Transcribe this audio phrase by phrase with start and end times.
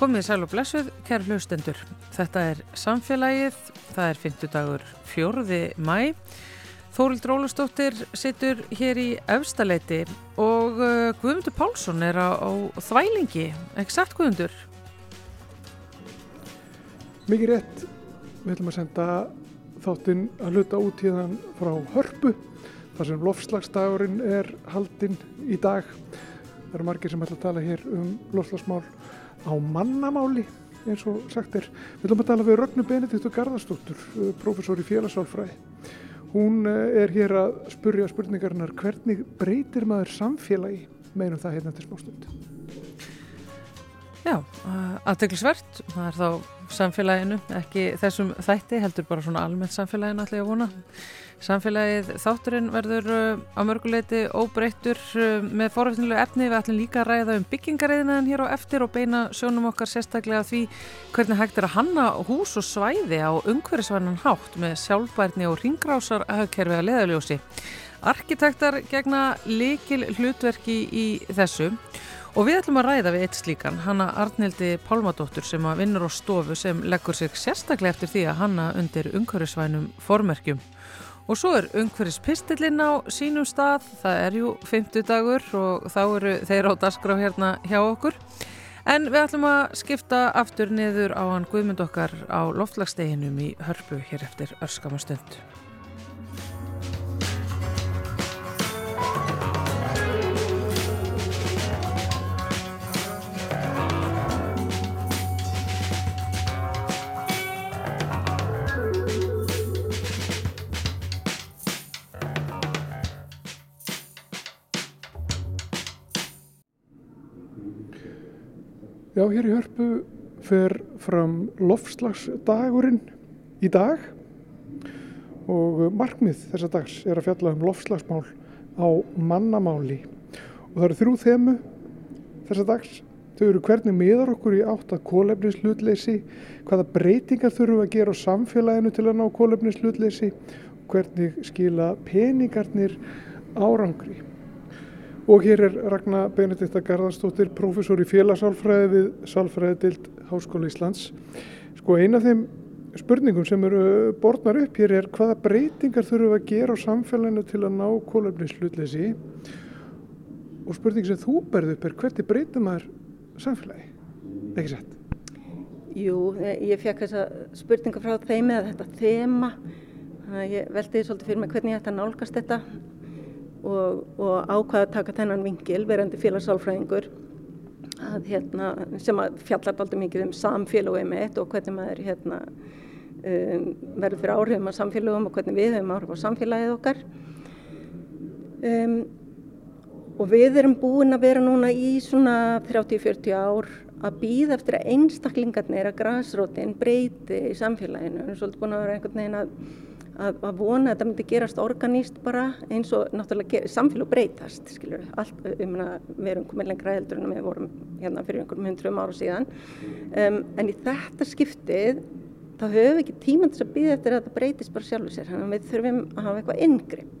[0.00, 1.76] Komið sæl og blessuð, kæra hlustendur.
[2.14, 3.56] Þetta er samfélagið,
[3.92, 5.58] það er 50 dagur 4.
[5.76, 6.14] mæ.
[6.96, 9.98] Þórild Rólustóttir situr hér í efstaleiti
[10.40, 12.48] og uh, Guðmundur Pálsson er á, á
[12.80, 13.50] þvælingi.
[13.76, 14.56] Ekki satt Guðmundur?
[17.28, 17.84] Mikið rétt,
[18.40, 19.06] við ætlum að senda
[19.84, 21.28] þáttinn að hluta út hérna
[21.60, 22.32] frá Hörpu
[22.96, 25.84] þar sem lofslagsdagurinn er haldinn í dag.
[26.70, 28.86] Það eru margir sem ætla að tala hér um lofslagsmál
[29.46, 30.46] á mannamáli
[30.88, 31.66] eins og sagt er.
[32.00, 34.04] Við ætlum að tala við Rögnu Benediktur Garðarstóttur,
[34.40, 35.56] professor í félagsálfræði.
[36.30, 40.84] Hún er hér að spurja spurningarnar hvernig breytir maður samfélagi
[41.18, 42.28] meðnum það hérna til smástund.
[44.20, 44.36] Já,
[45.08, 45.80] aðteglisvert.
[45.90, 46.28] Það er þá
[46.76, 50.68] samfélaginu, ekki þessum þætti, heldur bara svona almennt samfélaginu allir að vona.
[51.40, 53.06] Samfélagið þátturinn verður
[53.56, 54.98] á mörguleiti óbreyttur
[55.48, 56.48] með foröfnilegu efni.
[56.50, 60.42] Við ætlum líka að ræða um byggingareiðinaðan hér á eftir og beina sjónum okkar sérstaklega
[60.44, 60.60] því
[61.14, 66.26] hvernig hægt er að hanna hús og svæði á umhverfisvarnan hátt með sjálfbærni og ringrásar
[66.28, 67.40] aðkerfi að leðaljósi.
[68.00, 71.70] Arkitektar gegna likil hlutverki í þessu
[72.36, 76.10] og við ætlum að ræða við eitt slíkan, hanna Arnildi Pálmadóttur sem að vinnur á
[76.12, 80.60] stofu sem leggur sig sérstaklega eftir því að hanna undir umhverfisvænum formerkjum.
[81.30, 86.32] Og svo er umhverfispistillinn á sínum stað, það er jú 50 dagur og þá eru
[86.48, 88.18] þeir á dasgrá hérna hjá okkur.
[88.90, 94.02] En við ætlum að skipta aftur niður á hann Guðmund okkar á loftlagsdeginum í Hörpu
[94.10, 95.38] hér eftir örskamastund.
[119.20, 119.86] Já, hér í Hörpu
[120.48, 123.02] fer fram lofslagsdagurinn
[123.60, 124.00] í dag
[125.44, 128.22] og markmið þessa dags er að fjalla um lofslagsmál
[128.80, 128.88] á
[129.20, 129.98] mannamáli
[130.70, 131.54] og það eru þrjú þemu
[132.48, 132.96] þessa dags.
[133.36, 136.16] Þau eru hvernig miðar okkur í átt að kólefnishlutleysi,
[136.64, 142.96] hvaða breytingar þurfum að gera á samfélaginu til að ná kólefnishlutleysi og hvernig skila peningarnir
[143.52, 144.29] árangri.
[145.30, 151.04] Og hér er Ragnar Benedikta Garðarstóttir, professor í félagsálfræði við Sálfræðidild Háskóla Íslands.
[151.78, 152.40] Sko eina af þeim
[152.98, 153.84] spurningum sem eru
[154.18, 159.12] borðnar upp hér er hvaða breytingar þurfum að gera á samfélaginu til að ná kólefnishlutleysi
[160.66, 162.90] og spurning sem þú berði upp er hvernig breytum maður
[163.46, 163.86] samfélagi?
[164.56, 164.92] Ekki sett?
[165.94, 167.28] Jú, ég fekk þessa
[167.62, 169.54] spurninga frá þeim eða þetta þema.
[170.26, 172.64] Þannig að ég veldi svolítið fyrir mig hvernig ég ætti að nálgast þetta
[173.64, 177.10] og, og ákvaða að taka þennan vingil verandi félagsálfræðingur
[178.26, 178.72] hérna,
[179.02, 182.38] sem að fjallar alltaf mikið um samfélagum eitt og hvernig maður hérna,
[183.20, 183.66] um,
[184.00, 187.02] verður fyrir áhrifum á samfélagum og hvernig við höfum áhrif á samfélagið okkar.
[188.60, 188.96] Um,
[190.20, 193.68] og við erum búin að vera núna í svona 30-40 ár
[194.04, 198.24] að býða eftir að einstaklingarnir að græsrótin breyti í samfélaginu.
[198.24, 199.54] Við erum svolítið búin að vera einhvern veginn að
[200.18, 205.04] að, að vona að þetta myndi gerast organíst bara eins og náttúrulega samfélag breytast, skilur,
[205.20, 207.70] allt, um að við erum komið lengra heldur en við vorum
[208.00, 209.48] hérna fyrir einhverjum hundrum ára síðan.
[210.10, 212.02] Um, en í þetta skiptið
[212.60, 215.30] þá höfum við ekki tíman til að býða eftir að þetta breytist bara sjálfur sér,
[215.30, 217.16] þannig að við þurfum að hafa eitthvað yngripp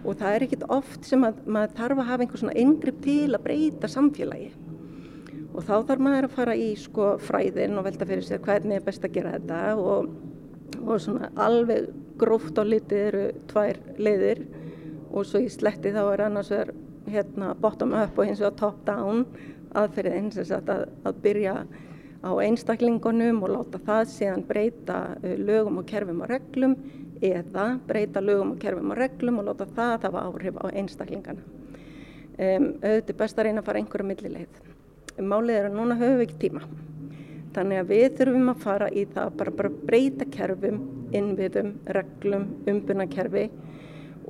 [0.00, 3.34] og það er ekkit oft sem að maður þarf að hafa einhver svona yngripp til
[3.36, 4.50] að breyta samfélagi.
[5.50, 8.86] Og þá þarf maður að fara í sko fræðin og velta fyrir sér hvernig er
[8.86, 10.08] best að gera þetta og
[10.84, 11.90] og svona alveg
[12.20, 14.44] gróft á litið eru tvær leiðir
[15.10, 16.74] og svo í sletti þá er annars vegar
[17.10, 19.24] hérna bottom up og hins vegar top down
[19.76, 21.54] aðferðin sem sagt að, að byrja
[22.20, 26.76] á einstaklingunum og láta það síðan breyta uh, lögum og kerfum og reglum
[27.24, 31.46] eða breyta lögum og kerfum og reglum og láta það hafa áhrif á einstaklingana.
[32.40, 34.60] Um, auðvitað best að reyna að fara einhverja millileið.
[35.20, 36.64] Málið er að núna höfum við ekki tíma.
[37.50, 40.78] Þannig að við þurfum að fara í það bara, bara breyta kerfum,
[41.16, 43.48] innviðum, reglum, umbunarkerfi.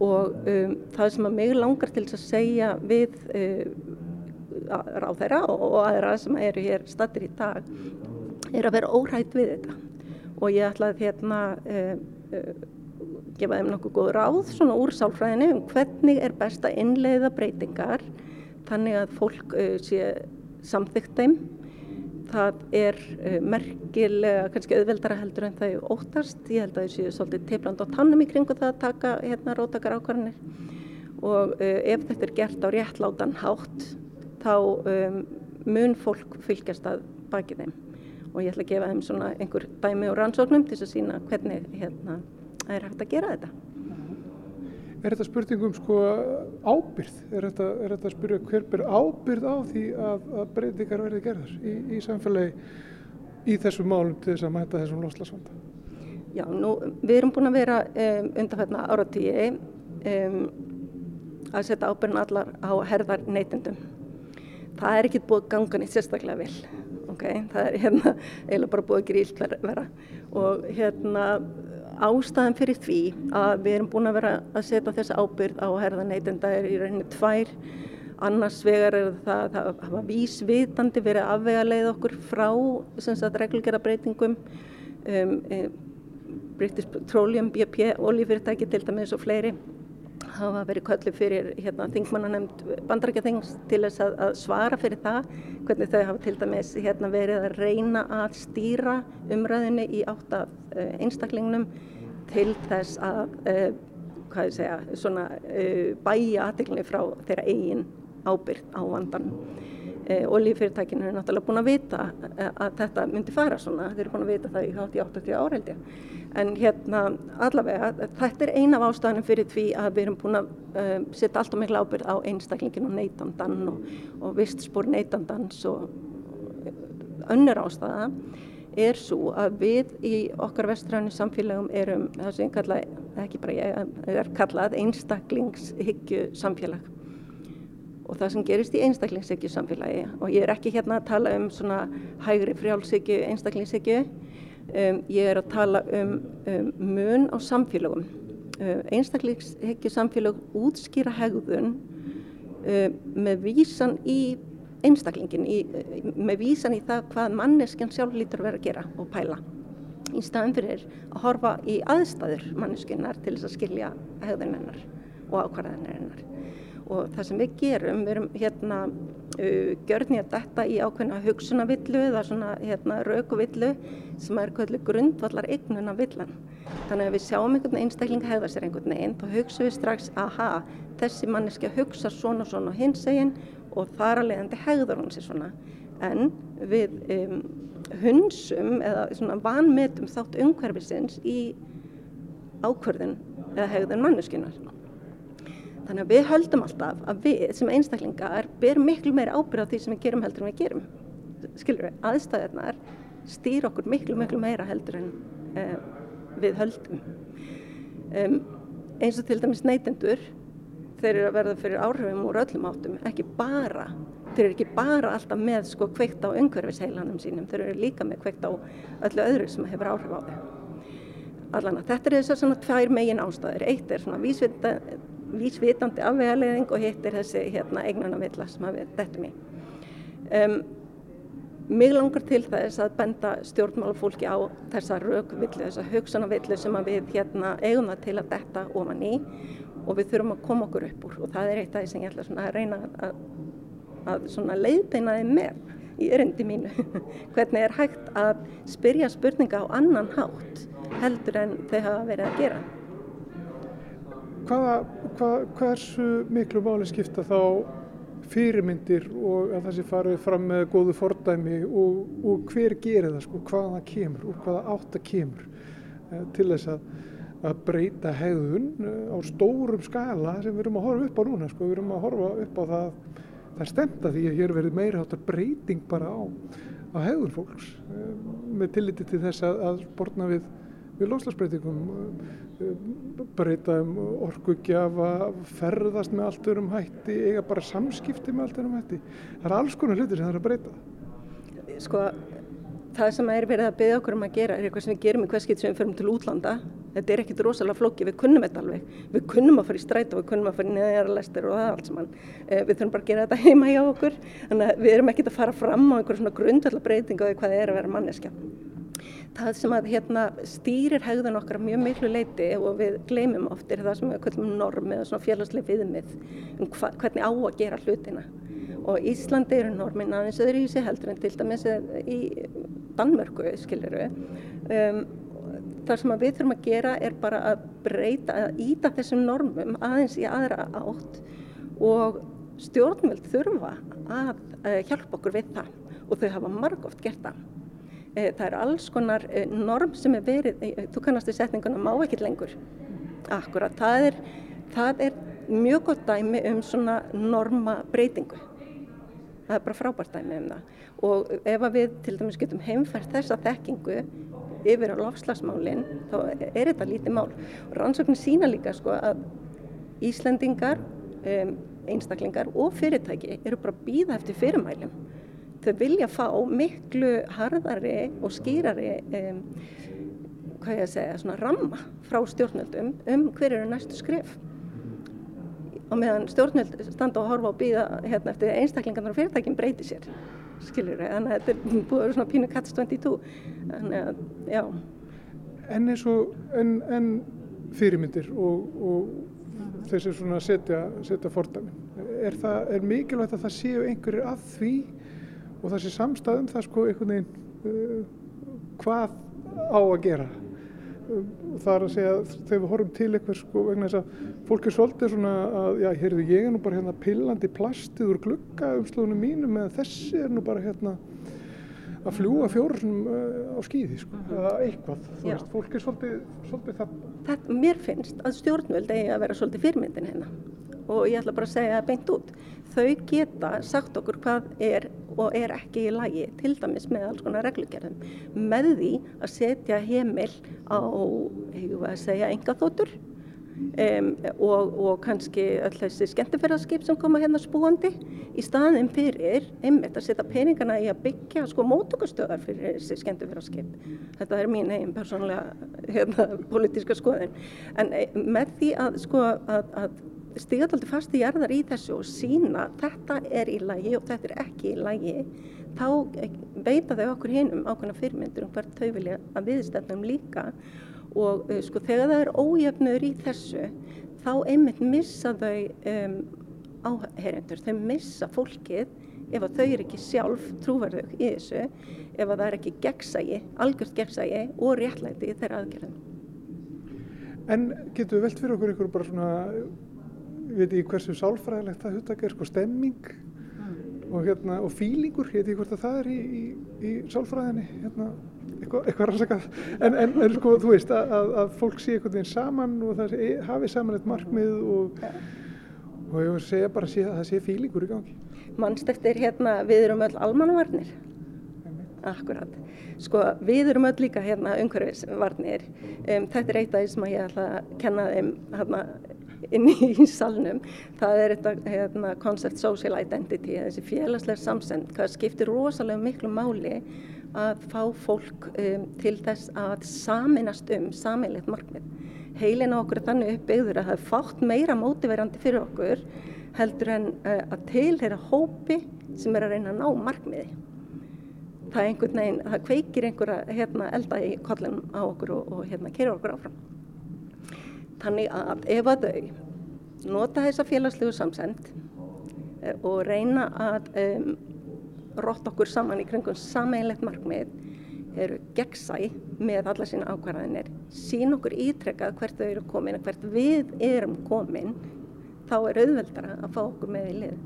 [0.00, 3.66] Og um, það sem að mig langar til að segja við uh,
[4.70, 7.60] ráð þeirra og aðra sem eru hér stattir í dag
[8.54, 9.76] er að vera órætt við þetta.
[10.40, 11.94] Og ég ætla að hérna uh,
[12.32, 12.66] uh,
[13.36, 18.04] gefa þeim nokkuð góð ráð svona úr sálfræðinu um hvernig er best að innleiða breytingar
[18.68, 20.12] þannig að fólk sé
[20.64, 21.38] samþygt þeim
[22.30, 26.40] það er uh, merkilega kannski auðveldara heldur en það er óttast.
[26.48, 29.56] Ég held að það séu svolítið tefland á tannum í kringu það að taka hérna
[29.58, 30.36] rótakar ákvarðanir
[31.20, 33.86] og uh, ef þetta er gert á réttlátan hátt
[34.40, 35.22] þá um,
[35.68, 37.74] mun fólk fylgjast að baki þeim
[38.30, 41.66] og ég ætla að gefa þeim svona einhver dæmi og rannsóknum til að sína hvernig
[41.76, 42.20] hérna
[42.70, 43.69] er hægt að gera þetta.
[45.00, 45.98] Er þetta spurningum sko
[46.68, 47.20] ábyrð?
[47.32, 51.54] Er þetta, er þetta spyrja hver ber ábyrð á því að, að breytingar verði gerðar
[51.56, 52.50] í, í samfélagi
[53.48, 55.56] í þessum málum til þess að mæta þessum loslasvanda?
[56.36, 60.36] Já, nú, við erum búin að vera um, undanfætna áratíi um,
[61.50, 63.80] að setja ábyrðin allar á herðar neytendum.
[64.80, 66.52] Það er ekki búið ganga nýtt sérstaklega vel.
[67.14, 67.40] Okay?
[67.54, 68.14] Það er hérna
[68.50, 69.86] eiginlega bara búið að gera ílt vera
[70.30, 71.24] og hérna
[72.06, 72.98] ástæðan fyrir því
[73.36, 76.78] að við erum búin að vera að setja þessa ábyrð á herða neytenda er í
[76.80, 77.52] rauninni tvær.
[78.20, 82.48] Annars vegar er það að hafa vísvitandi verið að afvega leið okkur frá
[83.40, 85.60] reglgjara breytingum um, e,
[86.60, 89.54] British Petroleum, BP, oljufyrirtæki til dæmis og fleiri
[90.36, 95.30] hafa verið köllu fyrir hérna, þingmannanemnd bandarækjathings til þess að, að svara fyrir það
[95.68, 98.98] hvernig þau hafa til dæmis hérna, verið að reyna að stýra
[99.32, 101.66] umræðinni í átt af uh, einstaklingnum
[102.34, 107.84] til þess að uh, segja, svona, uh, bæja aðdeglunni frá þeirra eigin
[108.28, 109.32] ábyrg á vandan.
[110.10, 111.98] Oljufyrirtækinu er náttúrulega búin að vita
[112.58, 115.76] að þetta myndi fara svona, þeir eru búin að vita það í 80 áreildi
[116.40, 117.02] en hérna
[117.42, 120.50] allavega þetta er eina af ástæðanum fyrir því að við erum búin að
[121.16, 123.80] setja allt og miklu ábyrð á einstaklingin og neytandan og,
[124.20, 125.88] og vistspór neytandans og
[127.30, 128.10] önnur ástæða
[128.78, 132.80] er svo að við í okkar vestræðinu samfélagum erum það sem kalla,
[133.24, 136.88] ekki bara ég, er kallað einstaklingshyggju samfélag
[138.10, 141.50] og það sem gerist í einstaklingshyggju samfélagi og ég er ekki hérna að tala um
[141.54, 141.84] svona
[142.26, 144.04] hægri frjálshyggju einstaklingshyggju
[144.70, 146.10] Um, ég er að tala um,
[146.46, 148.04] um mun á samfélagum.
[148.60, 151.72] Uh, Einstakleikshyggju samfélag útskýra hegðun
[152.62, 154.36] uh, með vísan í
[154.86, 155.60] einstaklingin, í,
[156.16, 159.38] með vísan í það hvað manneskjan sjálf lítur að vera að gera og pæla.
[160.10, 163.92] Í staðin fyrir að horfa í aðstæður manneskinnar til þess að skilja
[164.24, 164.82] hegðun hennar
[165.30, 166.26] og ákvarðanir hennar.
[166.90, 172.06] Og það sem við gerum, við erum hérna uh, gjörni að detta í ákveðna hugsunavillu
[172.08, 173.74] eða svona hérna raukuvillu
[174.20, 176.32] sem er grundvallar eignuna villan.
[176.88, 180.50] Þannig að við sjáum einhvern einstakling hegða sér einhvern veginn, þá hugsaum við strax, aha,
[181.00, 183.32] þessi manneski hugsa svona svona hins eginn
[183.76, 185.50] og þar að leiðandi hegður hún sér svona.
[186.04, 186.30] En
[186.70, 187.42] við um,
[188.02, 191.38] hunsum eða svona vanmetum þátt umhverfisins í
[192.64, 193.16] ákvörðin
[193.56, 194.56] eða hegðun manneskunar.
[195.88, 199.80] Þannig að við höldum alltaf að við sem einstaklingar ber miklu meiri ábyrð á því
[199.82, 200.84] sem við gerum heldur en við gerum.
[201.58, 202.78] Skilur við, aðstæðirnar
[203.30, 205.08] stýr okkur miklu, miklu meira heldur en
[205.56, 205.78] uh,
[206.40, 207.00] við höldum.
[208.10, 208.36] Um,
[209.00, 210.22] eins og til dæmis neytendur,
[211.00, 213.86] þeir eru að verða fyrir áhrifum úr öllum áttum, ekki bara,
[214.34, 218.24] þeir eru ekki bara alltaf með sko kveikt á umhverfisheilanum sínum, þeir eru líka með
[218.24, 220.40] kveikt á öllu öðru sem hefur áhrif á þau.
[221.58, 223.64] Allan að þetta er þess að svona tvær megin ástæður.
[223.66, 224.74] Eitt er svona vísvita,
[225.34, 229.32] vísvitandi afvegaleðing og hitt er þessi hérna, eignunavilla sem við dettum í.
[230.30, 230.60] Um,
[231.70, 234.38] mig langar til þess að benda stjórnmálafólki á
[234.72, 239.12] þessa raukvillu, þessa hugsunavillu sem við hérna, eigum það til að detta ofan í
[239.90, 242.06] og við þurfum að koma okkur upp úr og það er eitt af því sem
[242.06, 243.20] ég ætla að reyna að,
[244.14, 245.62] að leiðbeina þið með
[246.00, 246.70] í öryndi mínu.
[247.34, 250.68] Hvernig er hægt að spyrja spurninga á annan hátt
[251.02, 252.60] heldur en þau hafa verið að gera
[254.50, 254.78] hvaða,
[255.18, 257.40] hvað, hversu miklu máli skipta þá
[258.30, 263.24] fyrirmyndir og að það sé farið fram með góðu fordæmi og, og hver gerir það
[263.26, 265.48] sko, hvaða kemur og hvaða átt að kemur
[266.36, 266.84] til þess að,
[267.40, 271.50] að breyta hegðun eh, á stórum skala sem við erum að horfa upp á núna
[271.50, 272.90] sko, við erum að horfa upp á það
[273.50, 276.20] það er stemt að því að hér verið meira áttar breyting bara á,
[276.94, 278.14] á hegðun fólks eh,
[278.60, 280.48] með tilliti til þess að, að borna við
[281.00, 281.76] við loslasbreytingum
[283.36, 283.94] breyta um
[284.26, 288.98] orkugjafa ferðast með allt örum hætti eiga bara samskipti með allt örum hætti.
[289.40, 290.74] Það er alls konar hlutir sem það er að breyta.
[291.80, 292.02] Sko
[292.98, 295.24] það sem er verið að byggja okkur um að gera er eitthvað sem við gerum
[295.24, 296.54] í hverskitt sem við förum til útlanda
[296.94, 298.94] þetta er ekkit rosalega flóki, við kunnum þetta alveg.
[299.14, 301.58] Við kunnum að fara í stræt og við kunnum að fara í neðjara lestir og
[301.58, 302.08] það allt saman.
[302.46, 304.18] Eh, við þurfum bara að gera þetta heima hjá okkur.
[304.48, 307.38] Þannig að við erum ekkit að fara fram á einhver svona grundvölda breyting á því
[307.38, 308.32] hvað það er að vera manneskja.
[309.40, 313.84] Það sem að hérna, stýrir hegðun okkar mjög miklu leiti og við gleymum oft er
[313.86, 316.10] það sem við kallum norm eða svona félagsleg viðmið
[316.58, 318.24] um hva, hvernig á að gera hlutina.
[318.90, 321.66] Og Íslandi eru normin aðeins öðru í sig heldur en til dæmis
[322.10, 322.18] í
[322.98, 325.02] Danmörku skiliru um,
[325.90, 330.16] það sem við þurfum að gera er bara að breyta, að íta þessum normum aðeins
[330.20, 331.20] í aðra átt
[331.80, 332.20] og
[332.60, 333.72] stjórnvöld þurfa
[334.10, 335.70] að uh, hjálpa okkur við það
[336.10, 337.40] og þau hafa margóft gert það.
[338.10, 341.92] E, það er alls konar e, norm sem er verið, þú kannast í setninguna má
[342.02, 342.54] ekkert lengur.
[343.30, 344.16] Akkurat, það er,
[344.74, 345.20] það er
[345.50, 348.49] mjög gott dæmi um svona norma breytingu.
[349.50, 350.74] Það er bara frábært dæmi um það.
[351.02, 353.96] Og ef við til dæmis getum heimfært þessa þekkingu
[354.62, 356.16] yfir á lofslagsmálinn, þá
[356.54, 357.26] er þetta lítið mál.
[357.66, 359.24] Og rannsóknir sína líka sko að
[360.06, 360.78] Íslendingar,
[361.28, 361.56] um,
[361.90, 364.92] einstaklingar og fyrirtæki eru bara býða eftir fyrirmælum
[365.64, 369.42] þau vilja fá miklu harðari og skýrari um,
[370.60, 374.36] hvað ég að segja, svona ramma frá stjórnöldum um hver eru næstu skrif
[375.90, 380.06] og meðan stjórnöld standa og horfa og býða hérna eftir einstaklingarnar og fyrirtækjum breyti sér
[380.68, 383.16] skiljur þannig að þetta er búið að vera svona pínu katts 22
[383.70, 384.62] þannig að, já.
[385.70, 387.10] En eins og, en, en
[387.78, 391.74] fyrirmyndir og, og þessi svona setja, setja fordæmin
[392.20, 394.74] er, er mikilvægt að það séu einhverjir að því
[395.60, 397.30] og það sé samstæðum það sko einhvern veginn
[397.64, 398.04] uh,
[398.80, 399.16] hvað
[399.70, 400.28] á að gera
[401.10, 402.12] það er að segja
[402.48, 405.90] þegar við horfum til eitthvað sko vegna þess að fólk er svolítið svona að já,
[406.02, 410.30] heyrðu ég er nú bara hérna pillandi plastið úr glugga umslóðunum mínum eða þessi er
[410.32, 410.96] nú bara hérna
[412.00, 414.38] að fljúa fjórnum uh, á skýði sko, uh -huh.
[414.38, 415.32] eða eitthvað, þú já.
[415.34, 416.14] veist, fólk er svolítið,
[416.48, 416.94] svolítið það.
[417.26, 417.50] það.
[417.64, 420.26] Mér finnst að stjórnvöld eigi að vera svolítið fyrmyndin hérna
[420.88, 422.32] og ég ætla bara að segja beint út
[422.74, 427.22] þau geta sagt okkur hvað er og er ekki í lagi til dæmis með alls
[427.24, 430.32] konar reglugjörðum með því að setja heimil
[430.70, 430.78] á,
[431.56, 432.92] hefur að segja, enga þóttur
[433.60, 437.90] um, og, og kannski öll þessi skemmtifæraskip sem koma hérna spúandi
[438.38, 443.74] í staðin fyrir einmitt að setja peningana í að byggja sko mótökustöðar fyrir þessi skemmtifæraskip
[444.20, 445.50] þetta er mín eigin persónlega
[445.90, 447.34] hérna, politíska skoðin
[447.80, 450.00] en eh, með því að sko að, að
[450.38, 454.30] stiga alltaf fast í jarðar í þessu og sína þetta er í lagi og þetta
[454.30, 455.16] er ekki í lagi.
[455.78, 455.86] Þá
[456.66, 460.50] veita þau okkur hinnum ákveðna fyrirmyndur um hvert þau vilja að viðstættum líka.
[461.18, 463.66] Og uh, sko þegar það er ójöfnur í þessu
[464.24, 465.56] þá einmitt missa þau
[465.90, 466.16] um,
[466.86, 468.90] áherendur, þau missa fólkið
[469.30, 471.66] ef að þau eru ekki sjálf trúverðug í þessu,
[472.16, 475.98] ef að það er ekki gegnsægi, algjörst gegnsægi og réttlæti þeirra aðgerðum.
[477.50, 479.28] En getur við velt fyrir okkur ykkur bara svona
[480.58, 483.74] veit ég hversu sálfræðilegt það huttak er sko stemming mm.
[484.10, 486.44] og, hérna, og fílingur, ég veit ég hvort að það er í, í,
[486.80, 488.08] í sálfræðinni hérna,
[488.60, 492.16] eitthvað, eitthvað rannsakað en, en, en sko þú veist að, að, að fólk sé einhvern
[492.16, 495.04] veginn saman og það sé, hafi saman eitt markmið og,
[496.10, 498.18] og ég vil segja bara að það sé fílingur í gangi
[498.60, 500.88] Mannst eftir hérna við erum öll almanvarnir
[502.06, 502.48] Akkurat.
[503.00, 505.64] Sko við erum öll líka hérna umhverfisvarnir.
[506.06, 508.80] Um, þetta er eitt af því sem ég ætla að kenna þeim hérna
[509.48, 510.60] inn í salnum.
[511.00, 514.92] Það er þetta hérna, concept social identity þessi félagslega samsend.
[514.96, 516.78] Hvað skiptir rosalega miklu máli
[517.38, 521.84] að fá fólk um, til þess að saminast um samilegt markmið.
[522.40, 526.02] Heilin á okkur er þannig uppbyggður að það er fátt meira mótiverandi fyrir okkur
[526.58, 528.80] heldur en uh, að tilhera hópi
[529.18, 530.48] sem er að reyna að ná markmiði.
[531.70, 535.70] Það er einhvern veginn, það kveikir einhverja hérna, elda í kollin á okkur og, og
[535.70, 536.58] hérna keira okkur áfram
[538.00, 541.66] Þannig að ef að þau nota þessa félagslegu samsend
[542.62, 544.30] eh, og reyna að um,
[545.20, 547.50] rotta okkur saman í kringum sameinlegt markmið
[548.20, 553.26] eru gegnsæ með alla sína ákvarðanir, sín okkur ítrekkað hvert þau eru komin og hvert
[553.34, 554.74] við erum komin,
[555.50, 557.38] þá er auðveldara að fá okkur með í lið.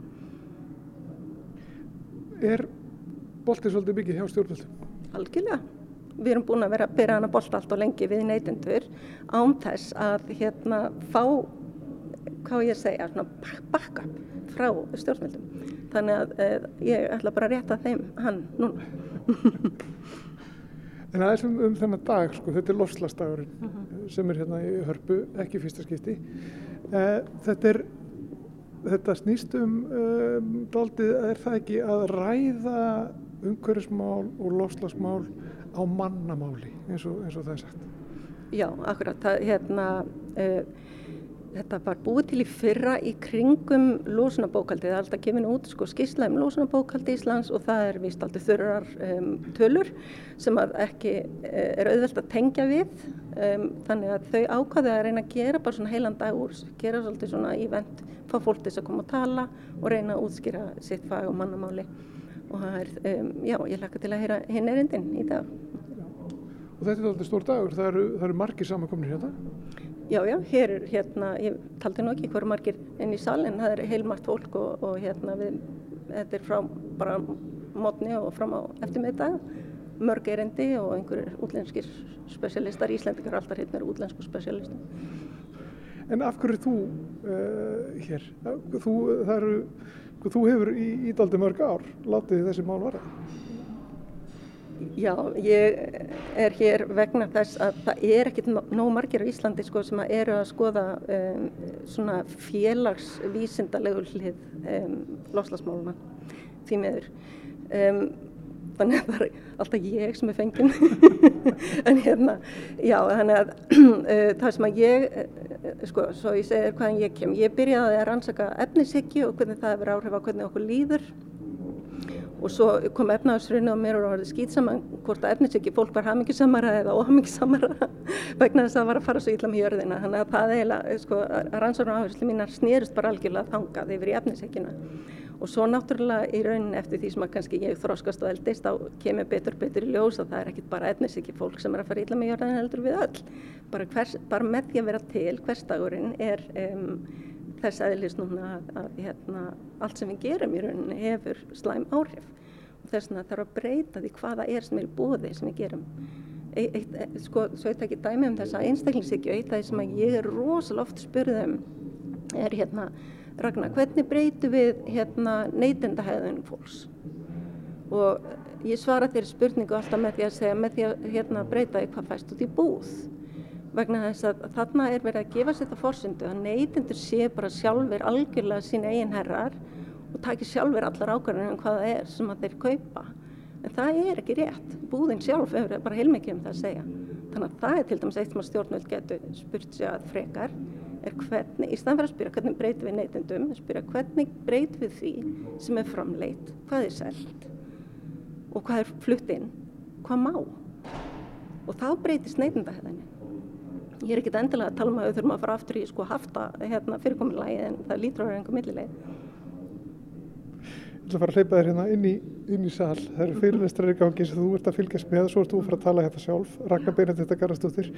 [2.54, 2.66] Er
[3.44, 4.90] boltið svolítið mikið hjá stjórnvöldum?
[5.14, 5.73] Algjörlega
[6.18, 8.86] við erum búin að vera að byrja hana bolt allt og lengi við neytendur
[9.32, 10.80] án þess að hérna
[11.14, 11.24] fá
[12.44, 13.26] hvað ég segja, svona
[13.72, 14.04] bakka
[14.54, 14.68] frá
[15.00, 18.84] stjórnvöldum þannig að eh, ég ætla bara að rétta þeim hann núna
[21.14, 23.82] En aðeins um, um þennan dag sko, þetta er lofslastagurinn uh mhm.
[23.90, 24.08] -huh.
[24.10, 26.16] sem er hérna í hörpu, ekki fyrsta skipti
[26.92, 27.84] eh, þetta er
[28.84, 32.80] þetta snýst um, um daldið er það ekki að ræða
[33.44, 35.22] umhverfismál og lofslagsmál
[35.74, 37.84] á mannamáli eins og, eins og það er sagt.
[38.54, 39.18] Já, akkurat.
[39.22, 39.86] Það, hérna,
[40.38, 40.84] uh,
[41.54, 44.88] þetta var búið til í fyrra í kringum lósunabókaldið.
[44.90, 48.46] Það er alltaf kemur út sko, skísla um lósunabókaldi Íslands og það er vist alltaf
[48.46, 49.28] þurrar um,
[49.58, 49.90] tölur
[50.42, 53.06] sem ekki uh, er auðvelt að tengja við.
[53.34, 57.02] Um, þannig að þau ákvaði að reyna að gera bara svona heilan dag úr, gera
[57.02, 59.48] svolítið svona ívent, fá fólk til að koma og tala
[59.80, 61.86] og reyna að útskýra sitt fag og mannamáli
[62.50, 65.48] og það er, um, já, ég hlakka til að heyra hinn erindin í dag.
[65.94, 66.04] Já.
[66.74, 69.32] Og þetta er alltaf stór dagur, það eru, það eru margir samankomnir hérna?
[70.12, 73.78] Já, já, hér er hérna, ég taldi nú ekki hverju margir inn í salin, það
[73.78, 75.60] er heilmart fólk og, og hérna við,
[76.10, 76.58] þetta er frá
[77.00, 77.16] bara
[77.74, 79.38] mótni og fram á eftirmiðdag
[80.04, 81.88] mörg erindi og einhverjir útlenskir
[82.32, 84.80] spesialistar, Íslandingar alltaf hérna eru útlensku spesialistum.
[86.12, 86.74] En af hverju þú
[87.24, 88.24] uh, hér?
[88.84, 88.94] Þú,
[89.36, 89.52] eru,
[90.32, 93.02] þú hefur í ídaldi mörg ár látið þessi mál vara?
[94.98, 95.76] Já, ég
[96.36, 100.34] er hér vegna þess að það er ekkit nóg margir á Íslandi sko, sem eru
[100.40, 101.46] að skoða um,
[101.90, 102.16] svona
[102.48, 104.96] félagsvísindalegu hlið um,
[105.36, 105.94] loslasmáluna
[106.68, 107.08] því meður.
[107.70, 108.02] Um,
[108.78, 110.74] þannig að það er alltaf ég sem er fenginn
[111.88, 112.36] en hérna,
[112.78, 117.14] já, þannig að uh, það sem að ég uh, sko, svo ég segir hvaðan ég
[117.18, 117.36] kem.
[117.38, 121.06] Ég byrjaði að rannsaka efnishyggju og hvernig það hefur áhrif á hvernig okkur líður
[122.44, 126.04] og svo kom efnaðarsrunni á mér og það var skýtsaman hvort að efnishyggju fólk var
[126.10, 127.88] hamingisamara eða óhamingisamara
[128.42, 130.00] vegna þess að það var að fara svo ílla með jörðina.
[130.04, 131.20] Þannig að það eiginlega, sko,
[131.64, 134.74] rannsóknar áherslu mínar snýrist bara algjörlega þangað yfir í efnishyggjuna.
[135.40, 138.86] Og svo náttúrulega í rauninni eftir því sem að kannski ég þróskast og eldist þá
[139.02, 141.82] kemur betur betur í ljós að það er ekkit bara etnis ekki fólk sem er
[141.82, 143.22] að fara ítla með jörðan heldur við öll.
[143.72, 146.86] Bara, hvers, bara með því að vera til hverstagurinn er um,
[147.62, 149.44] þess aðeins núna að, að hérna,
[149.84, 152.30] allt sem við gerum í rauninni hefur slæm áhrif
[152.82, 155.84] og þess vegna þarf að breyta því hvaða er sem er búið sem við gerum
[156.54, 159.98] e, eitt, e, sko, svo eitt ekki dæmi um þessa einstaklingsíkju eitt af því sem
[160.00, 161.58] ég er rosalega oft spurðum
[162.34, 162.90] er hérna
[163.34, 166.84] Ragnar, hvernig breytu við hérna, neytendahæðun fólks?
[167.90, 168.22] Og
[168.62, 171.88] ég svara þér spurningu alltaf með því að segja með því að hérna, breyta því
[171.96, 172.92] hvað fæst út í búð.
[173.74, 177.50] Vegna þess að þarna er verið að gefa sér þetta fórsyndu að neytendur sé bara
[177.50, 179.56] sjálfur algjörlega sín eigin herrar
[180.14, 183.04] og taki sjálfur allar ákvarðanir um hvaða er sem að þeir kaupa.
[183.64, 184.76] En það er ekki rétt.
[184.92, 186.84] Búðin sjálf hefur bara heilmikið um það að segja.
[187.32, 190.52] Þannig að það er til dæmis eitt sem að stjórnvöld getur spurt sig að frekar
[191.04, 194.94] er hvernig, í staðan fyrir að spyrja hvernig breytum við neytendum, spyrja hvernig breytum við
[195.00, 195.12] því
[195.64, 197.48] sem er framleitt, hvað er selt
[198.54, 199.50] og hvað er flutt inn,
[200.06, 200.32] hvað má.
[201.64, 203.13] Og þá breytist neytendahæðinni.
[204.02, 206.08] Ég er ekkit endilega að tala um að við þurfum að fara aftur í sko
[206.08, 208.90] hafta hérna, fyrirkomulægi en það lítur á einhver millileg.
[211.04, 212.12] Ég ætla að fara að hleypa þér hérna inn í,
[212.56, 212.96] inn í sal.
[212.96, 215.28] Það eru fyrirlestrar í gangi sem þú ert að fylgjast með.
[215.34, 216.56] Svo ert þú að fara að tala hérna sjálf.
[216.72, 217.92] Raka Benedikta Garðarsdóttir,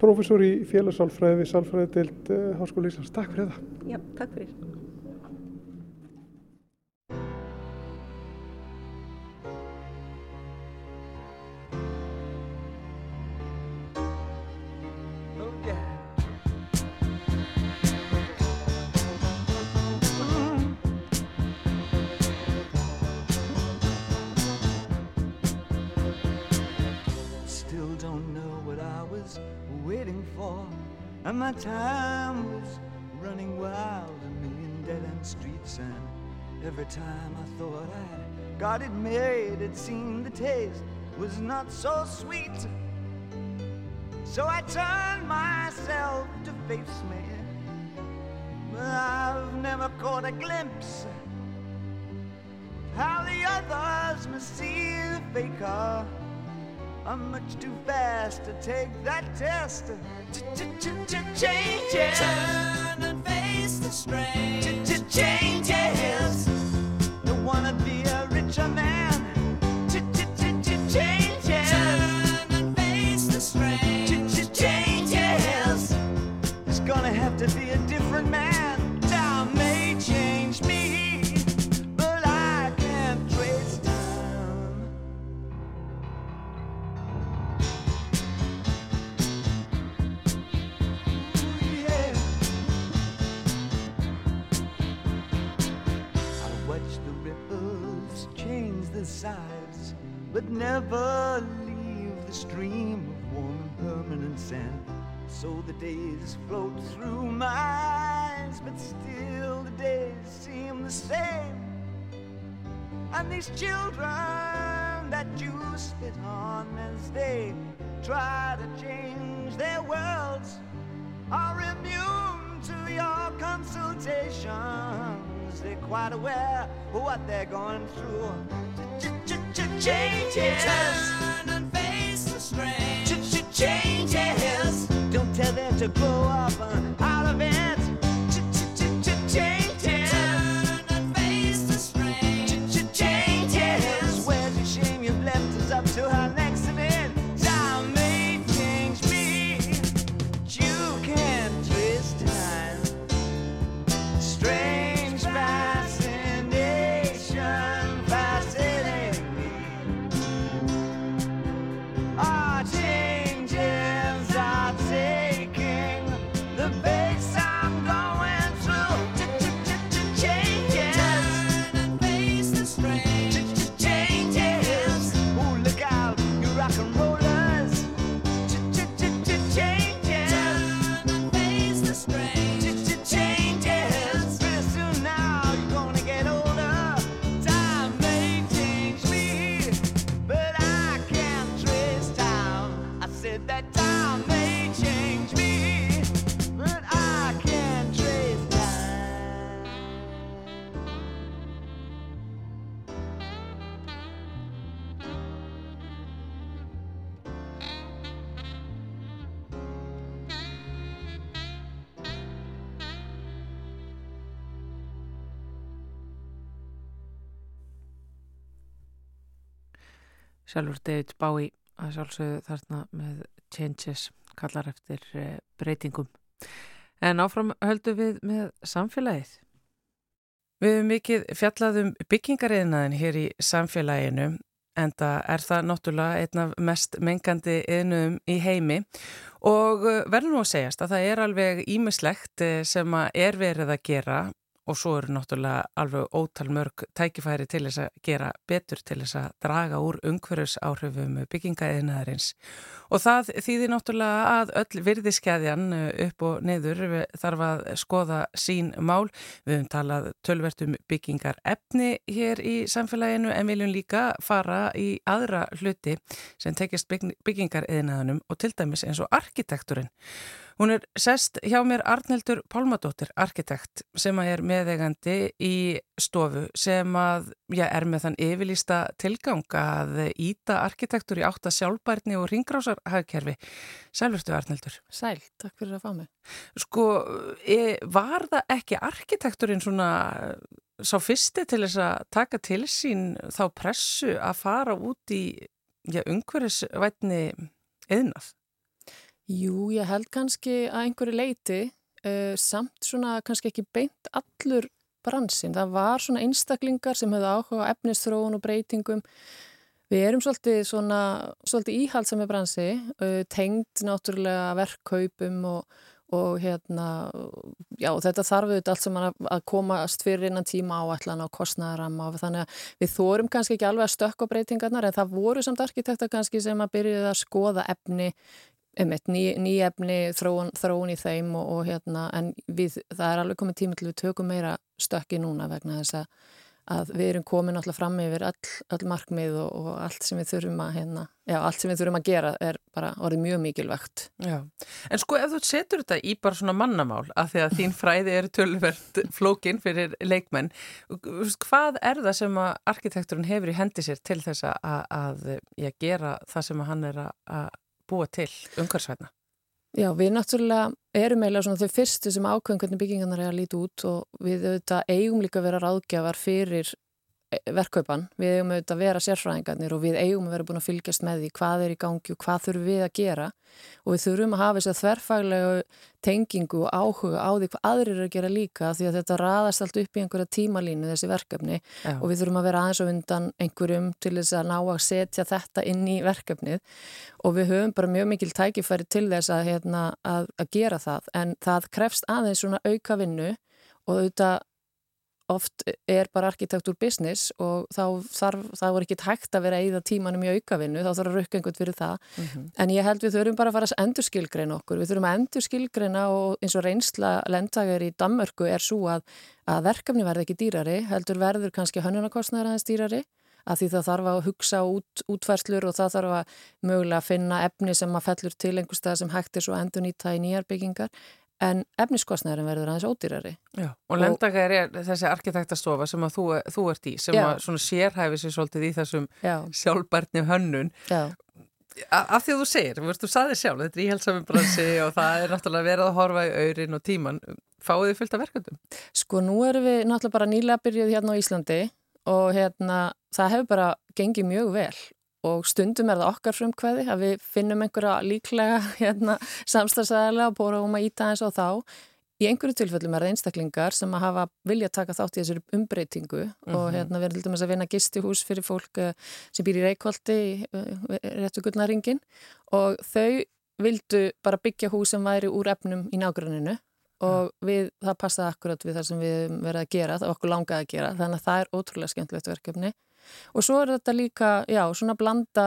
[0.00, 3.12] professor í félagsálfræði við Sálfræði deild uh, Háskóli Íslands.
[3.12, 3.72] Takk fyrir það.
[3.92, 4.86] Já, takk fyrir.
[31.60, 32.78] Time was
[33.20, 35.78] running wild, a million dead end streets.
[35.78, 40.82] And every time I thought I'd got it made, it seemed the taste
[41.18, 42.66] was not so sweet.
[44.24, 47.22] So I turned myself to face me.
[48.72, 56.06] But I've never caught a glimpse of how the others must see the faker.
[57.08, 59.86] I'm much too fast to take that test.
[61.34, 62.18] Changes.
[62.18, 64.84] Turn and face the strain.
[65.08, 66.44] Changes.
[67.24, 69.14] Don't wanna be a richer man.
[69.88, 71.70] Changes.
[71.70, 74.28] Turn and face the strain.
[74.52, 75.96] Changes.
[76.66, 78.57] It's gonna have to be a different man.
[99.08, 99.94] Sides,
[100.32, 104.84] but never leave the stream of warm and permanent sand.
[105.26, 111.58] So the days float through my eyes, but still the days seem the same.
[113.12, 117.54] And these children that you spit on as they
[118.02, 120.58] try to change their worlds
[121.32, 123.18] are immune to your
[125.48, 125.60] consultations.
[125.60, 128.30] They're quite aware of what they're going through.
[129.80, 130.64] Changes.
[130.64, 133.08] Turn and face the strange.
[133.52, 134.86] Changes.
[135.10, 137.07] Don't tell them to grow up uh,
[220.48, 223.20] Sjálfur David Bowie að sjálfsögðu þarna með
[223.54, 224.08] changes
[224.38, 226.08] kallar eftir eh, breytingum.
[227.04, 229.36] En áfram höldum við með samfélagið.
[230.58, 234.32] Við hefum mikið fjallaðum byggingariðnaðin hér í samfélaginu
[234.78, 238.80] en það er það náttúrulega einn af mest mengandi yðnum í heimi
[239.46, 243.38] og eh, verður nú að segjast að það er alveg ímislegt eh, sem að er
[243.38, 244.18] verið að gera
[244.68, 249.16] og svo eru náttúrulega alveg ótal mörg tækifæri til þess að gera betur til þess
[249.22, 252.34] að draga úr umhverjus áhrifum byggingaðinaðarins
[252.92, 255.66] og það þýðir náttúrulega að öll virðiskeiðjan
[256.06, 256.82] upp og niður
[257.20, 259.08] þarf að skoða sín mál.
[259.44, 264.98] Við höfum talað tölvert um byggingar efni hér í samfélaginu en viljum líka fara í
[265.08, 265.98] aðra hluti
[266.40, 269.90] sem tekist byggingaðinaðunum og til dæmis eins og arkitekturinn.
[270.58, 275.54] Hún er sest hjá mér Arneldur Pálmadóttir, arkitekt, sem að er meðegandi í
[276.02, 282.18] stofu sem að, já, er með þann yfirlýsta tilgang að íta arkitektur í átta sjálfbærni
[282.18, 283.36] og ringrásarhagkerfi.
[283.94, 284.80] Sælverstu Arneldur.
[284.90, 286.10] Sæl, takk fyrir að fá mig.
[286.58, 286.88] Sko,
[287.46, 289.92] e, var það ekki arkitekturinn svona
[290.82, 295.22] sá fyrsti til þess að taka til sín þá pressu að fara út í,
[295.86, 297.22] já, umhverfisvætni
[297.86, 298.32] eðnað?
[299.28, 304.70] Jú, ég held kannski að einhverju leiti uh, samt svona kannski ekki beint allur
[305.04, 305.52] bransin.
[305.52, 309.04] Það var svona einstaklingar sem hefði áhuga á efnisþróun og breytingum.
[309.92, 311.02] Við erum svolítið svona,
[311.48, 312.66] svolítið íhaldsam með bransi,
[313.04, 315.78] uh, tengd náttúrulega verkkaupum og,
[316.16, 316.88] og hérna,
[317.76, 322.08] já þetta þarf auðvitað allt sem að, að komast fyrir innan tíma áætlan á kostnæðaramma
[322.08, 325.60] og þannig að við þórum kannski ekki alveg að stökka breytingarnar en það voru samt
[325.60, 328.14] arkitekta kannski sem að byrjuði að skoða efni
[328.78, 333.12] um eitt ný, ný efni, þróun, þróun í þeim og, og hérna, en við, það
[333.12, 336.06] er alveg komið tími til við tökum meira stökki núna vegna þess að,
[336.68, 340.30] að við erum komin alltaf fram yfir all, all markmið og, og allt sem við
[340.30, 344.08] þurfum að hérna, já, allt sem við þurfum að gera er bara orðið mjög mikilvægt.
[344.22, 344.36] Já,
[344.92, 348.18] en sko ef þú setur þetta í bara svona mannamál að því að þín fræði
[348.20, 350.52] er tölverð flókin fyrir leikmenn,
[351.48, 355.72] hvað er það sem að arkitekturinn hefur í hendi sér til þess að, að já,
[355.80, 357.56] gera það sem hann er að
[357.88, 358.28] búa til
[358.60, 359.10] umhverfsvætna?
[359.76, 363.58] Já, við náttúrulega erum eiginlega svona þau fyrstu sem ákveðum hvernig byggingarnar er að líti
[363.58, 366.72] út og við auðvitað eigum líka að vera ráðgjafar fyrir
[367.28, 371.02] verkkaupan, við eigum auðvitað að vera sérfræðingarnir og við eigum að vera búin að fylgjast
[371.04, 373.26] með því hvað er í gangi og hvað þurfum við að gera.
[373.84, 375.50] Og við þurfum að hafa þess að þverfaglegu
[376.08, 379.64] tengingu og áhuga á því hvað aðrir er að gera líka því að þetta raðast
[379.64, 381.60] allt upp í einhverja tímalínu þessi verkefni.
[381.84, 381.94] Já.
[381.98, 385.26] og við þurfum að vera aðeins og undan einhverjum til þess að ná að setja
[385.28, 386.62] þetta inn í verkefnið.
[387.24, 391.12] Og við höfum bara mjög mikil tækifæri til þess að, hérna, að, að gera það.
[391.18, 393.34] En það krefst aðeins svona auka vinnu
[393.88, 394.44] og auðvitað
[395.32, 399.82] oft er bara arkitektur business og þá þarf, það voru ekki hægt að vera eða
[399.84, 402.46] tímanum í aukavinnu, þá þarf að rukka einhvern fyrir það, mm -hmm.
[402.64, 405.18] en ég held við þurfum bara að fara að endur skilgreina okkur, við þurfum að
[405.18, 409.04] endur skilgreina og eins og reynsla lendtagar í Danmörku er svo að,
[409.46, 413.04] að verkefni verði ekki dýrari, heldur verður kannski hönnunarkostnæður aðeins dýrari,
[413.48, 416.34] að því það þarf að hugsa út, útfærslur og það þarf að
[416.68, 419.84] mögulega að finna efni sem að fellur til einhver stað sem hægt er svo endur
[419.84, 420.92] nýta í nýjar byggingar
[421.44, 423.32] en efniskostnæðurinn verður aðeins ódýrari.
[423.58, 427.24] Já, og, Lendagar er þessi arkitektastofa sem að þú, þú ert í, sem já.
[427.28, 429.08] að svona sérhæfi sér svolítið í þessum
[429.60, 430.72] sjálfbarni hönnun.
[430.90, 431.02] Já.
[431.94, 435.24] Af því að þú segir, þú, þú saði sjálf, þetta er íhelsami bransi og það
[435.24, 437.20] er náttúrulega verið að horfa í aurin og tíman.
[437.62, 438.60] Fáðu þið fylgt af verkefnum?
[438.96, 441.60] Sko nú erum við náttúrulega bara nýlega byrjuð hérna á Íslandi
[442.08, 442.78] og hérna
[443.14, 444.78] það hefur bara gengið mjög vel
[445.26, 449.18] og stundum er það okkar frumkvæði að við finnum einhverja líklega hérna,
[449.50, 451.48] samstagsæðilega og bórum að íta eins og þá.
[452.18, 456.22] Í einhverju tilfellum er það einstaklingar sem að hafa vilja taka þátt í þessari umbreytingu
[456.24, 456.54] mm -hmm.
[456.54, 456.74] og mhm.
[456.74, 458.94] hérna, við erum til dæmis að vinna gistihús fyrir fólk eh,
[459.32, 462.00] sem býr í Reykjóldi eh, réttu gullnaringin
[462.52, 463.22] og þau
[463.62, 466.58] vildu bara byggja hús sem væri úr efnum í nágranninu
[467.06, 470.32] og við, það passaði akkurat við það sem við verðum að gera, það var okkur
[470.32, 472.72] langað að gera þannig að það er ótrúlega skemmtilegt verkefni
[473.34, 475.46] og svo er þetta líka, já, svona blanda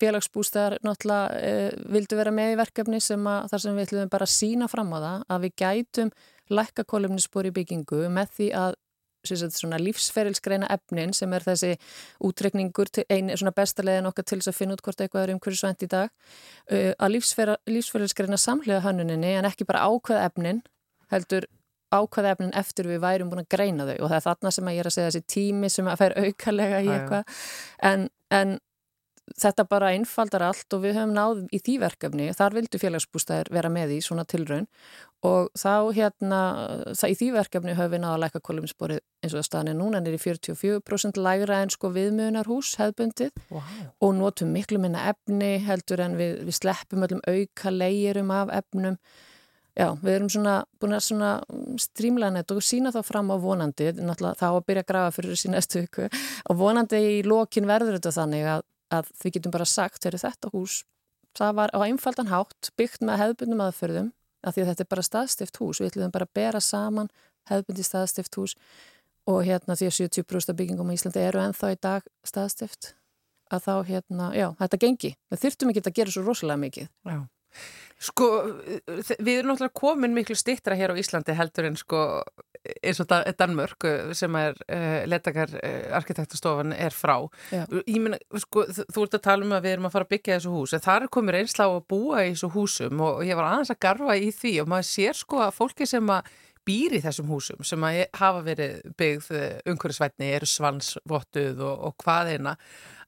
[0.00, 1.52] félagsbústæðar náttúrulega e,
[1.94, 4.92] vildu vera með í verkefni sem að þar sem við ætlum bara að sína fram
[4.94, 6.12] á það að við gætum
[6.48, 8.78] lækka kolumnispor í byggingu með því að
[9.26, 11.74] lífsferilsgreina efnin sem er þessi
[12.24, 15.58] útrekningur, eini svona bestalegin okkar til þess að finna út hvort eitthvað er um hverju
[15.58, 16.08] svent í dag,
[16.72, 17.18] uh, að
[17.66, 20.62] lífsferilsgreina samlega hönnuninni en ekki bara ákveða efnin,
[21.10, 21.48] heldur
[21.94, 23.96] ákvaða efnin eftir við værum búin að greina þau.
[23.98, 26.80] Og það er þarna sem ég er að segja þessi tími sem að fær aukalega
[26.84, 27.36] í eitthvað.
[27.90, 28.58] En, en
[29.36, 33.70] þetta bara einfaldar allt og við höfum náð í því verkefni, þar vildu félagsbústæðir vera
[33.72, 34.66] með í svona tilraun.
[35.26, 36.40] Og þá hérna,
[36.92, 40.02] það, í því verkefni höfum við náða að læka koluminsborið eins og það staðin núna.
[40.02, 43.32] Er í 44% lægra en sko viðmjöðunarhús hefðbundið.
[43.52, 43.88] Wow.
[44.04, 48.98] og notum miklu minna efni heldur en við, við sleppum öllum auka leiðirum af efnum
[49.78, 51.30] Já, við erum svona búin að svona
[51.78, 55.34] strímlega nett og sína þá fram á vonandi, náttúrulega þá að byrja að grafa fyrir
[55.36, 58.64] þessi næstu viku og vonandi í lokin verður þetta þannig að,
[58.98, 60.80] að við getum bara sagt, þegar þetta hús,
[61.38, 64.12] það var á einfaldan hátt byggt með hefðbundum aðferðum
[64.42, 67.14] af því að þetta er bara staðstift hús, við ætlum bara að bera saman
[67.46, 68.58] hefðbundi staðstift hús
[69.30, 72.94] og hérna því að 70% byggingum í Íslandi eru ennþá í dag staðstift
[73.52, 76.88] að þá hérna, já, þetta gengi, við þyrtum ekki að gera svo rosalega mikið.
[77.08, 77.18] Já.
[77.98, 78.26] Sko,
[79.18, 82.02] við erum náttúrulega komin miklu stittra hér á Íslandi heldur en sko
[82.68, 83.08] eins og
[83.38, 87.16] Danmörk sem er uh, letakar uh, arkitektastofan er frá.
[87.54, 87.64] Já.
[87.86, 90.36] Ég meina, sko, þú ert að tala um að við erum að fara að byggja
[90.38, 93.38] þessu hús en það er komið reynsla á að búa í þessu húsum og ég
[93.38, 96.30] var aðeins að garfa í því og maður sér sko að fólki sem að
[96.68, 99.28] býr í þessum húsum sem að hafa verið byggð
[99.72, 102.56] umhverfisvætni, eru svansvottuð og, og hvað eina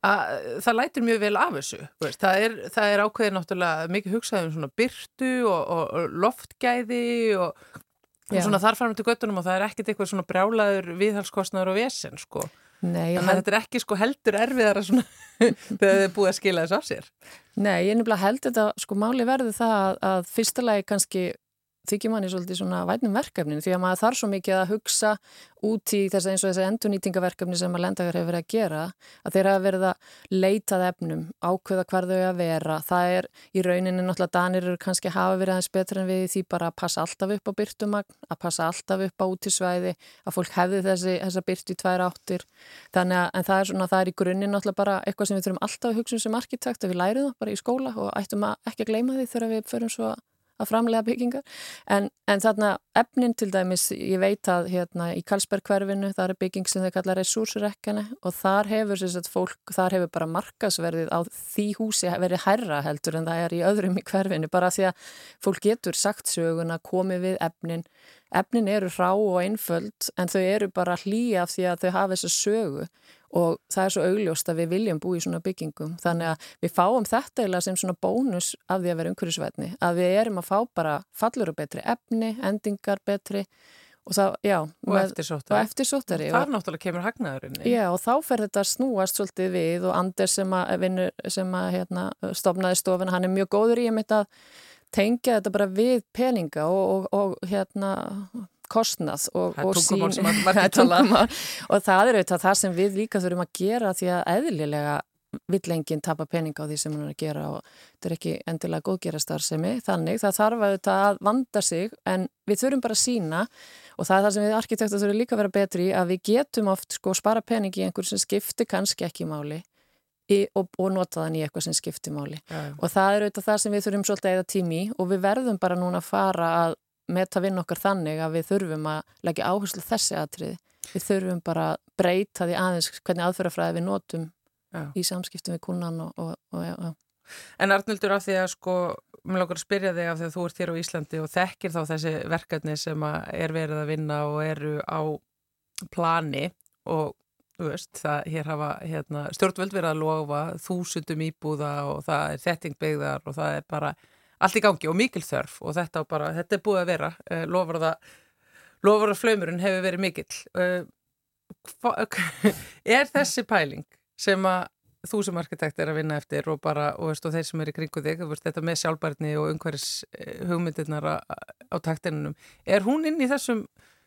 [0.06, 4.54] að það lætir mjög vel af þessu veist, það er, er ákveðið náttúrulega mikið hugsaðum
[4.54, 7.04] svona byrtu og, og, og loftgæði
[7.36, 7.66] og,
[8.30, 12.20] og svona þarfram til göttunum og það er ekkit eitthvað svona brjálaður viðhalskostnaður og vesen
[12.20, 12.46] sko.
[12.80, 13.38] Nei, Þannig að held...
[13.42, 15.04] þetta er ekki sko heldur erfiðara svona
[15.44, 17.10] þegar þið er búið að skila þessu af sér.
[17.60, 21.24] Nei, ég er nefnilega held þetta sko máli verði það að, að fyrstulega kannski
[21.88, 25.14] þykir manni svolítið svona vætnum verkefnin því að maður þarf svo mikið að hugsa
[25.66, 28.82] út í þess að eins og þessi endurnýtingaverkefni sem að lendakar hefur verið að gera
[29.24, 32.78] að þeir hafa verið að leitað efnum ákveða hvar þau að vera.
[32.86, 36.44] Það er í rauninni náttúrulega danir eru kannski hafa verið aðeins betur en við því
[36.54, 40.56] bara að passa alltaf upp á byrtumagn, að passa alltaf upp á útisvæði, að fólk
[40.56, 42.46] hefði þessi þessa byrtu í tvær áttir.
[42.96, 45.62] Þannig að það er, svona, það er í grunninn náttúrulega bara eitthvað sem við þurfum
[45.68, 48.48] alltaf að hugsa um sem arkitekt að við læriðum það bara í skóla og ættum
[48.48, 50.29] að ekki að gleyma því þegar við förum svo að
[50.68, 51.44] framlega byggingar.
[51.90, 56.68] En, en þarna efnin til dæmis ég veit að hérna í Karlsberg-hverfinu það er bygging
[56.70, 61.66] sem þeir kalla resursrekkjana og þar hefur sagt, fólk, þar hefur bara markasverðið á því
[61.78, 65.12] húsi verið herra heldur en það er í öðrum í hverfinu bara því að
[65.44, 67.86] fólk getur sagt söguna komið við efnin.
[68.30, 72.12] Efnin eru rá og einföld en þau eru bara hlýja af því að þau hafa
[72.14, 72.84] þessa sögu
[73.36, 75.92] og það er svo augljóst að við viljum bú í svona byggingum.
[76.02, 80.00] Þannig að við fáum þetta eða sem svona bónus af því að vera umhverjusvætni að
[80.00, 83.46] við erum að fá bara fallur og betri efni, endingar betri.
[84.08, 86.30] Og, það, já, og eftirsóttari, eftirsóttari.
[86.32, 90.38] það er náttúrulega kemur hagnaðurinn já og þá fer þetta snúast svolítið við og Anders
[90.38, 92.06] sem að, vinur, sem að hérna,
[92.40, 94.24] stofnaði stofina hann er mjög góður í að
[94.96, 97.92] tengja þetta bara við peninga og, og, og hérna
[98.70, 100.02] kostnað og, og sín
[101.72, 104.98] og það er auðvitað það sem við líka þurfum að gera því að eðlilega
[105.50, 108.32] vill enginn tapa pening á því sem hann er að gera og þetta er ekki
[108.50, 113.42] endilega góðgerastarðsemi þannig það þarf auðvitað að vanda sig en við þurfum bara að sína
[113.96, 116.72] og það er það sem við arkitektur þurfum líka að vera betri að við getum
[116.72, 119.60] oft sko spara pening í einhver sem skiptir kannski ekki máli
[120.30, 122.38] í, og, og nota þann í eitthvað sem skiptir máli.
[122.50, 122.66] Ja.
[122.78, 125.78] og það er auðvitað það sem við þurfum svolítið eða tími og við verðum bara
[125.78, 126.78] núna að fara að
[127.12, 130.56] meta vinn okkar þannig að við þurfum að leggja áherslu þessi aðtrið.
[130.90, 134.26] Við þurfum bara að breyta því aðeins hvernig aðferðafræði við notum
[134.72, 134.82] já.
[134.96, 136.92] í samskiptum við kunnan og, og, og já.
[137.62, 138.76] En Arnildur af því að sko,
[139.28, 141.74] mér lókar að spyrja þig af því að þú ert hér á Íslandi og þekkir
[141.74, 145.00] þá þessi verkefni sem er verið að vinna og eru á
[145.94, 146.48] plani
[146.90, 147.14] og
[147.60, 153.26] veist, það hér hafa hérna, stjórnvöld verið að lofa þúsundum íbúða og það er þettingbyggðar
[153.26, 153.92] og það er bara
[154.40, 157.44] allt í gangi og mikil þörf og þetta, bara, þetta er búið að vera uh,
[157.48, 158.10] lofur það
[158.86, 160.82] lofur að flaumurinn hefur verið mikill uh,
[161.82, 161.94] hva,
[162.98, 163.86] er þessi pæling
[164.20, 164.68] sem að
[165.08, 167.70] þú sem arkitekt er að vinna eftir og bara, og, veist, og þeir sem er
[167.72, 173.08] í kringu þig, veist, þetta með sjálfbærni og umhverjus eh, hugmyndirnar á, taktinunum, er hún
[173.08, 173.64] inn í þessum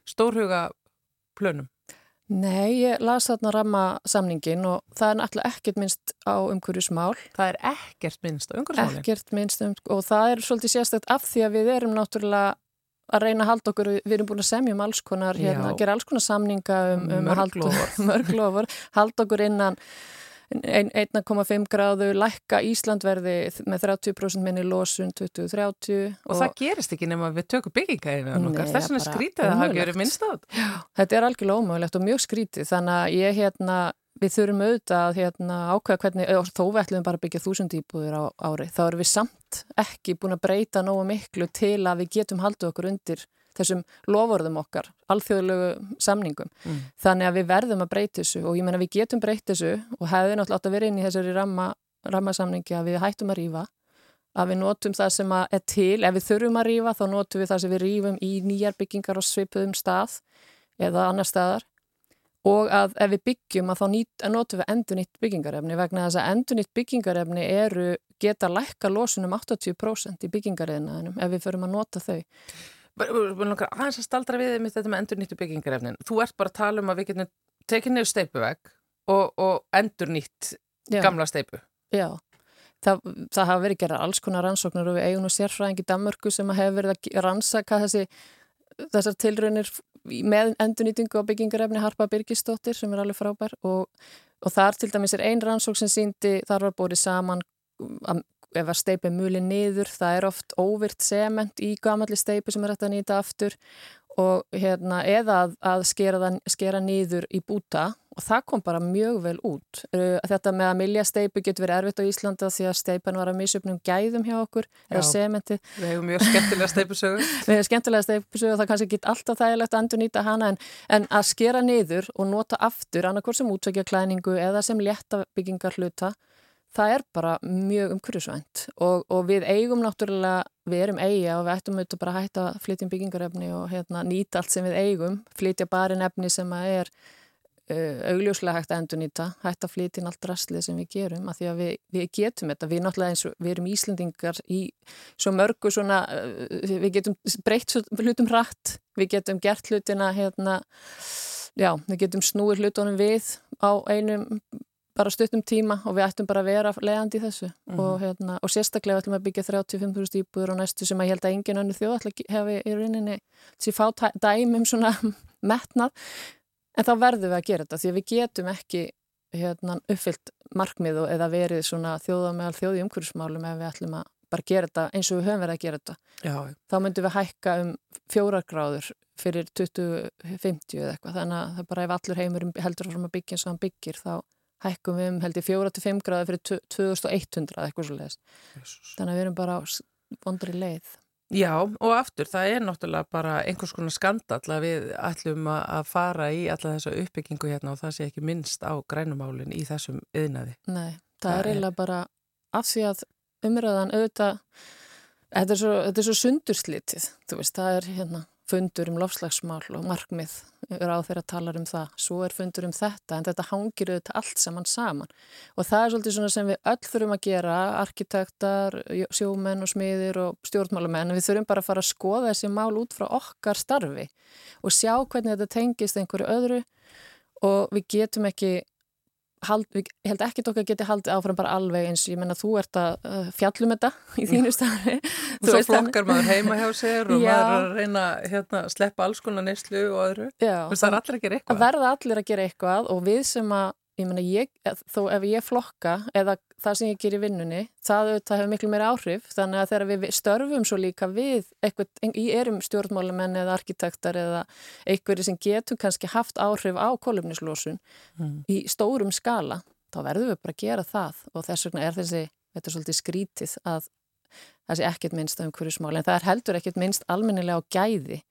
[0.10, 0.68] stórhuga
[1.40, 1.70] plönum?
[2.32, 7.12] Nei, ég las þarna ramma samningin og það er náttúrulega ekkert minnst á umhverjusmál.
[7.36, 9.02] Það er ekkert minnst á umhverjusmálin?
[9.02, 12.56] Ekkert minnst um, og það er svolítið sérstækt af því að við erum náttúrulega
[13.14, 15.94] að reyna að halda okkur, við erum búin að semja um alls konar, hérna, gera
[15.98, 17.28] alls konar samninga um, um
[18.08, 19.78] mörglofur halda okkur innan
[20.52, 23.36] 1,5 gráðu lækka Íslandverði
[23.70, 28.92] með 30% minni losun 2030 og, og það gerist ekki nema við tökum byggingaðinu þess
[28.92, 30.70] vegna skrítið að það hafi verið minnst á þetta.
[31.00, 32.70] Þetta er algjörlega ómögulegt og mjög skrítið.
[32.70, 33.78] Þannig að ég hérna
[34.22, 38.18] við þurfum auðvitað að hérna, ákveða hvernig, þó við ætlum bara að byggja þúsund íbúðir
[38.18, 42.12] á ári, þá erum við samt ekki búin að breyta nógu miklu til að við
[42.20, 43.26] getum haldið okkur undir
[43.58, 45.70] þessum lofórðum okkar, alþjóðlegu
[46.02, 46.52] samningum.
[46.64, 46.82] Mm.
[47.04, 50.10] Þannig að við verðum að breyta þessu og ég menna við getum breyta þessu og
[50.12, 51.68] hefði náttúrulega átt að vera inn í þessari ramma,
[52.14, 53.66] rammasamningi að við hættum að rýfa,
[54.34, 57.52] að við notum það sem er til, ef við þurfum að rýfa þá notum við
[57.52, 60.18] það sem við rýfum í nýjar byggingar og svipuðum stað
[60.82, 61.68] eða annar staðar
[62.50, 66.20] og að ef við byggjum að þá nýt, notum við endur nýtt byggingarefni vegna þess
[66.20, 67.86] að endur nýtt byggingarefni eru
[68.24, 72.20] geta lækka losunum 80% í byggingarefnaðinum ef við förum að nota þau.
[73.00, 75.98] Aðeins að staldra við þetta með endur nýttu byggingarefnin.
[76.06, 77.32] Þú ert bara að tala um að við getum
[77.72, 78.74] tekið nefn steipuvegg
[79.10, 80.54] og, og endur nýtt
[80.92, 81.60] gamla steipu.
[81.94, 82.10] Já,
[82.84, 83.02] það,
[83.34, 86.78] það hafa verið gerað alls konar rannsóknar og við eigum nú sérfræðingi Danmörku sem hefur
[86.82, 88.06] verið að rannsaka þessi
[88.94, 89.70] þessar tilraunir
[90.04, 93.88] með endurnýtingu á byggingarefni Harpa Birgisdóttir sem er alveg frábær og,
[94.44, 97.44] og þar til dæmis er ein rannsók sem síndi þar var bórið saman
[98.56, 102.76] ef að steipi mjöli niður, það er oft óvirt sement í gamalli steipi sem er
[102.76, 103.58] hægt að nýta aftur
[104.20, 108.80] og hérna eða að, að skera, það, skera niður í búta og það kom bara
[108.84, 109.80] mjög vel út.
[109.90, 113.40] Þetta með að milja steipu getur verið erfitt á Íslanda því að steipan var að
[113.40, 115.58] misjöfnum gæðum hjá okkur eða sementi.
[115.80, 117.24] Við hefum mjög skemmtilega steipusögu.
[117.48, 120.60] Við hefum skemmtilega steipusögu og það kannski get alltaf þægilegt að endur nýta hana en,
[120.94, 125.80] en að skera niður og nota aftur annarkor sem útvekja klæningu eða sem létta byggingar
[125.80, 126.14] hluta
[126.74, 131.56] það er bara mjög umhverjusvænt og, og við eigum náttúrulega, við erum eiga og við
[131.58, 134.80] ættum auðvitað bara að hætta að flytja um byggingarefni og hérna, nýta allt sem við
[134.80, 136.92] eigum, flytja bara nefni sem að er
[137.74, 141.30] uh, augljóslega hægt að endur nýta, hætta að flytja inn allt rastlið sem við gerum,
[141.30, 144.64] af því að við, við getum þetta, við náttúrulega eins og við erum Íslendingar í
[145.14, 146.02] svo mörgu svona,
[146.64, 150.60] við getum breytt hlutum hratt, við getum gert hlutina hérna,
[151.60, 154.42] já, við getum snúið hlutunum við á einum
[154.98, 157.80] bara stuttum tíma og við ættum bara að vera leiðandi í þessu mm.
[157.82, 161.16] og, hérna, og sérstaklega ætlum við að byggja 35.000 íbúður og næstu sem að ég
[161.16, 163.18] held að engin önnu þjóð hefði í rauninni
[163.58, 163.86] þessi fá
[164.22, 164.94] dæmum svona
[165.52, 165.94] metnað
[166.78, 168.84] en þá verðum við að gera þetta því að við getum ekki
[169.34, 174.46] hérna, uppfyllt markmið eða verið svona þjóða meðal þjóði umhverfsmálum ef við ætlum að bara
[174.50, 176.36] gera þetta eins og við höfum verið að gera þetta Já.
[176.70, 177.72] þá myndum við hækka um
[178.14, 178.92] fjórar
[179.24, 183.44] fyrir 2050 eða eitthvað þannig að það bara ef allur heimur heldur að byggja eins
[183.46, 184.14] og hann byggir þá
[184.64, 188.22] hækkum við um held í 4-5 gráði fyrir 2100 eitthvað svo leiðist.
[188.98, 189.62] Þannig að við erum bara
[190.24, 190.92] vondri leið.
[191.34, 196.28] Já og aftur það er náttúrulega bara einhvers konar skandall að við ætlum að fara
[196.36, 200.58] í alla þessa uppbyggingu hérna og það sé ekki minnst á grænumálinn í þessum yðnaði.
[200.68, 202.00] Nei, það, það er eiginlega bara
[202.54, 203.04] af því að
[203.48, 204.44] umræðan auðvitað,
[205.34, 205.74] þetta er svo,
[206.06, 210.34] svo sundurslitið, þú veist, það er hérna fundur um lofslagsmál og markmið.
[210.74, 214.42] Ráð þeirra talar um það, svo er fundur um þetta en þetta hangir auðvitað allt
[214.42, 215.14] saman saman.
[215.58, 218.80] Og það er svolítið svona sem við öll þurfum að gera, arkitektar,
[219.14, 221.16] sjómenn og smiðir og stjórnmálamenn.
[221.16, 224.08] Við þurfum bara að fara að skoða þessi mál út frá okkar starfi
[224.64, 226.62] og sjá hvernig þetta tengist einhverju öðru.
[227.44, 228.62] Og við getum ekki
[229.48, 232.80] hald, ég held ekki okkar geti haldið áfram bara alveg eins, ég menna þú ert
[232.80, 233.92] að uh, fjallum þetta
[234.22, 237.36] í þínu staði og svo flokkar maður heima hjá sér og já.
[237.36, 240.28] maður að reyna að hérna, sleppa alls konar neyslu og öðru.
[240.40, 241.56] Það er allir að gera eitthvað.
[241.56, 244.50] að verða allir að gera eitthvað og við sem að ég meina, ég,
[244.90, 248.70] þó ef ég flokka eða það sem ég ger í vinnunni það, það hefur miklu
[248.72, 249.28] meira áhrif.
[249.36, 254.44] Þannig að þegar við störfum svo líka við eitthvað, í erum stjórnmálumenn eða arkitektar eða
[254.90, 257.78] einhverju sem getur kannski haft áhrif á kolumnislósun
[258.18, 258.38] mm.
[258.50, 259.62] í stórum skala
[259.94, 261.22] þá verðum við bara að gera það.
[261.34, 262.24] Og þess vegna er þessi,
[262.56, 263.92] þetta er svolítið skrítið að
[264.64, 267.70] það sé ekkert minnst af einhverju smáli en það er heldur ekkert minnst almennilega á
[267.76, 268.24] gæði.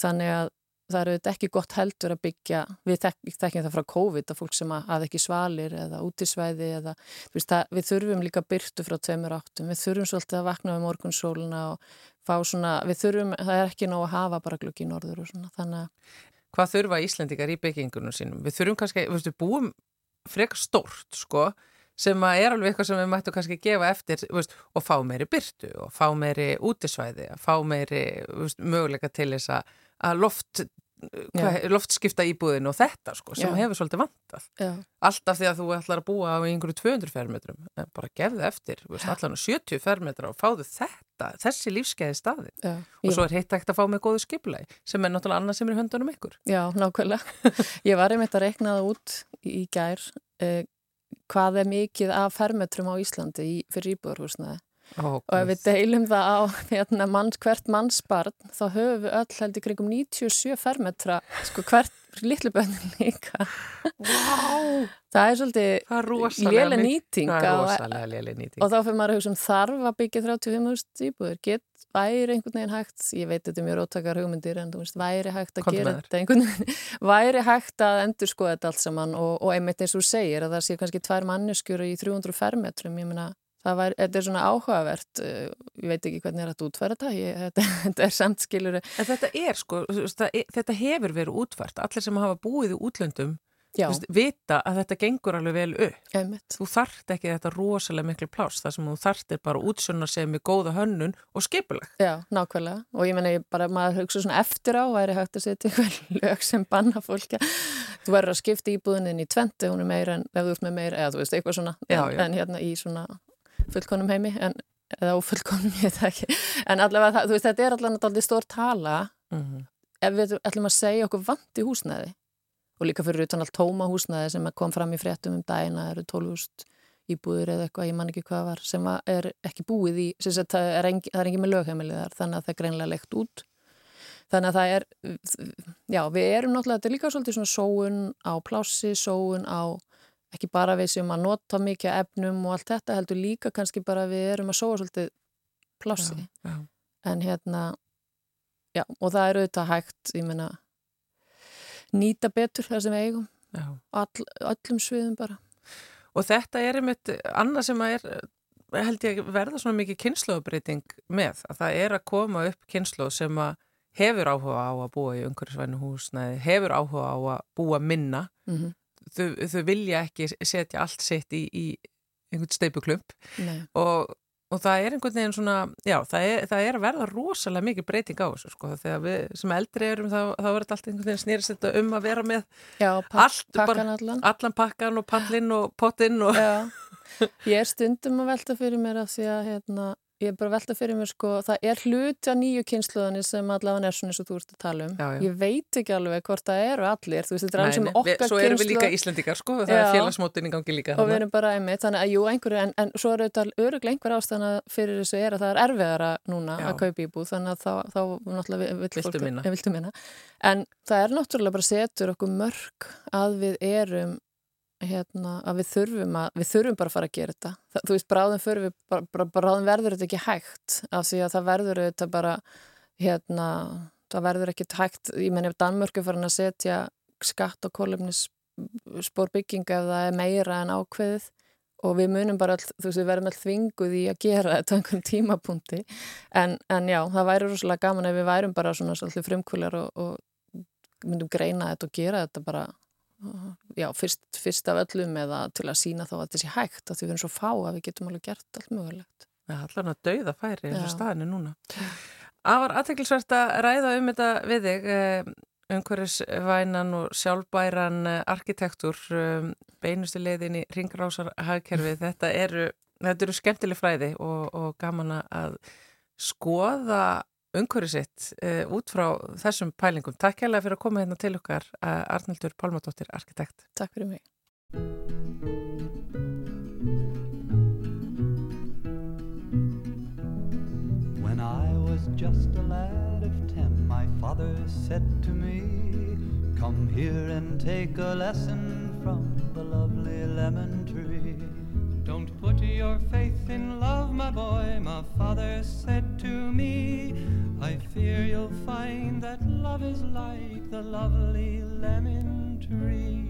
[0.00, 0.52] Þannig að
[0.92, 4.56] það eru þetta ekki gott heldur að byggja, við þekkjum það frá COVID að fólk
[4.56, 6.94] sem að ekki svalir eða útisvæði eða
[7.34, 10.84] veist, það, við þurfum líka byrtu frá tveimur áttum, við þurfum svolítið að vakna við
[10.86, 11.94] morgunsóluna og
[12.26, 15.32] fá svona, við þurfum, það er ekki nóg að hafa bara glukki í norður og
[15.32, 16.18] svona, þannig að
[16.50, 18.40] Hvað þurfa Íslandikar í byggingunum sínum?
[18.42, 19.68] Við þurfum kannski, við búum
[20.26, 21.44] frekar stórt, sko,
[22.00, 25.26] sem að er alveg eitthvað sem við mættum kannski gefa eftir veist, og fá meiri
[25.30, 30.64] byrtu og fá meiri útisvæði, fá meiri veist, möguleika til þess að loft
[31.70, 33.58] loftskipta íbúðin og þetta sko sem Já.
[33.62, 34.48] hefur svolítið vantað.
[35.08, 37.60] Alltaf því að þú ætlar að búa á einhverju 200 fermetrum
[37.96, 42.74] bara gefðu eftir, allan 70 fermetra og fáðu þetta, þessi lífskeiði staði Já.
[42.80, 45.70] og svo er heitt ekkert að fá með góðu skipulegi sem er náttúrulega annað sem
[45.72, 46.36] er höndunum ykkur.
[46.48, 47.54] Já, nákvæmlega.
[47.90, 50.08] Ég var einmitt að rekna það út í gær
[50.44, 50.64] eh,
[51.30, 54.60] hvað er mikið af fermetrum á Íslandi í, fyrir íbúðarhúsnaði
[54.98, 56.38] Ó, og ef við deilum það á
[56.72, 61.94] hérna, manns, hvert mannsbarn þá höfum við öll held í kringum 97 fermetra sko hvert
[62.26, 63.46] litlu bönnin líka.
[64.02, 64.88] Wow.
[65.14, 70.24] það er svolítið léle nýting og þá fyrir maður að hugsa um þarf að byggja
[70.26, 71.64] 35.000 íbúður get
[71.94, 75.34] væri einhvern veginn hægt ég veit þetta er mjög róttakar hugmyndir en þú veist væri
[75.34, 76.78] hægt að Komdu gera þetta einhvern veginn?
[77.10, 80.46] Væri hægt að endur skoða þetta allt saman og, og einmitt eins og þú segir
[80.46, 83.30] að það sé kannski tvær manneskjur í 300 fermetrum ég meina
[83.66, 85.44] það var, þetta er svona áhugavert uh,
[85.82, 89.58] ég veit ekki hvernig er þetta útfæra þetta þetta, er samt skilur En þetta er
[89.58, 91.80] sko, þetta hefur verið útfært.
[91.82, 93.38] Allir sem hafa búið í útlöndum
[93.76, 96.08] veist, vita að þetta gengur alveg vel upp.
[96.16, 98.62] einmitt Þú þarft ekki þetta rosalega miklu pláss.
[98.64, 101.86] Það sem þú þarft er bara útsjóna sem er góða hönnun og skipuleg.
[102.02, 105.46] Já, nákvæmlega og ég menna ég bara, maður hugsa svona eftir á væri hægt að
[105.46, 107.38] setja eitthvað lög sem banna fólki
[108.04, 110.76] þú verður að skipta íbúðinin í tventi, hún er meira en ef þú ert með
[110.78, 112.20] meira, eða þú veist, eitthvað svona Já, já.
[112.24, 113.06] en hérna í svona
[113.74, 114.54] fullkonum heimi en,
[115.00, 116.30] eða ófullkonum, ég veit ekki.
[116.66, 118.96] En allavega, það, þú veist, þetta er allavega stór tala.
[119.34, 119.68] Mm
[120.04, 122.12] ef við ætlum að segja okkur vant í húsnæði
[122.80, 126.04] og líka fyrir utan allt tóma húsnæði sem kom fram í fréttum um dagina eru
[126.08, 126.68] 12.000
[127.10, 130.54] íbúður eða eitthvað, ég man ekki hvað var sem er ekki búið í sem sagt,
[130.54, 133.44] það er engin, er engin með lögheimilið þar þannig að það er greinlega leikt út.
[134.30, 134.86] Þannig að það er
[135.90, 139.62] já, við erum náttúrulega, þetta er líka svolítið svona sóun á plássi, sóun á
[140.34, 144.06] ekki bara við sem að nota mikið efnum og allt þetta heldur líka kannski bara
[144.10, 145.10] við erum að sóa svolítið
[145.82, 146.56] plássi Já, já.
[147.10, 147.62] en hérna
[148.76, 150.50] já, og það er auðvitað hægt meina
[151.92, 153.28] nýta betur það sem við eigum
[153.90, 155.40] all, öllum sviðum bara
[156.10, 161.42] Og þetta er einmitt annað sem að er held ég verða svona mikið kynnslóðbreyting með
[161.50, 163.56] að það er að koma upp kynnslóð sem að
[163.98, 168.28] hefur áhuga á að búa í umhverfisvænu húsnæði, hefur áhuga á að búa minna.
[168.46, 168.72] mm -hmm.
[169.10, 171.66] Þau, þau vilja ekki setja allt sitt í, í
[172.30, 173.14] einhvern steipuklump
[173.78, 174.12] og,
[174.50, 175.56] og það er einhvern veginn svona,
[175.86, 178.70] já, það er, það er að verða rosalega mikið breyting á þessu sko.
[178.82, 181.96] Þegar við sem eldri erum þá, þá er þetta allt einhvern veginn snýrist þetta um
[181.98, 182.44] að vera með
[182.82, 184.22] já, allt, pakkan allan.
[184.32, 186.52] allan pakkan og pallinn og pottinn og Já,
[187.50, 189.90] ég er stundum að velta fyrir mér af því að hérna,
[190.20, 193.50] ég er bara að velta fyrir mér sko, það er hluti að nýju kynsluðinni sem
[193.54, 195.20] allavega er svona eins og þú ert að tala um Já, já.
[195.24, 198.28] ég veit ekki alveg hvort það eru allir þú veist, þetta er nei, við- okkar
[198.32, 199.92] Svo erum við líka Íslendingar sko, það er Já.
[199.96, 201.16] félagsmótin í gangi líka og við þarna.
[201.20, 204.50] erum bara einmitt, þannig að jú einhverju en, en svo er auðvitað öruglega einhver ástæðana
[204.70, 208.00] fyrir þessu er að það er erfiðara núna að kaupa íbúð þannig að þá, þá
[208.36, 209.92] náttúrulega Viltu fólk- eh, viltu minna
[210.44, 214.18] en það er náttúrulega bara setur okkur mörg að við erum
[214.80, 217.52] hérna, að við þurfum að við þurfum bara að fara að gera þetta.
[217.74, 221.48] Það, þú veist, bráðum, við, bara, bráðum verður þetta ekki hægt af því að það
[221.50, 222.34] verður þetta bara
[223.00, 223.48] hérna,
[224.12, 225.12] það verður ekki hægt.
[225.16, 226.78] Ég menn ef Danmörk er farin að setja
[227.24, 228.24] skatt og kólefnis
[229.04, 231.28] spórbygginga ef það er meira en ákveðið
[231.86, 234.74] og við munum bara, all, þú veist, við verðum all þvinguð í að gera þetta
[234.74, 235.78] á einhverjum tímapunkti.
[236.36, 240.02] En, en já, það væri rosalega gaman ef við værum bara svona svolítið frumkvölar og,
[240.04, 240.60] og
[241.08, 242.66] myndum greina þetta og gera þetta bara
[243.76, 247.00] já, fyrst, fyrst af öllum eða til að sína þá að þetta sé hægt að
[247.00, 250.00] því við erum svo fá að við getum alveg gert allt mögulegt Já, allan að
[250.06, 251.54] dauða færi eins og staðinu núna.
[252.46, 254.84] Afar aðteklisvert að ræða um þetta við þig,
[255.70, 259.52] umhverfisvænan og sjálfbæran eh, arkitektur, um,
[259.82, 261.96] beinustu leiðin í ringrásar hagkerfi.
[262.04, 262.66] Þetta eru,
[263.00, 265.56] þetta eru skemmtileg fræði og, og gaman að
[266.20, 267.22] skoða
[267.56, 269.06] umhverfið sitt uh, út frá
[269.42, 270.16] þessum pælingum.
[270.20, 273.66] Takk hérlega fyrir að koma hérna til okkar, uh, Arnildur Pálmadóttir, arkitekt.
[273.78, 274.22] Takk fyrir mig
[281.22, 285.62] When I was just a lad of ten, my father said to me,
[286.58, 289.24] Come here and take a lesson from
[289.54, 291.49] the lovely lemon tree.
[292.10, 297.14] Don't put your faith in love, my boy, my father said to me.
[297.60, 303.29] I fear you'll find that love is like the lovely lemon tree.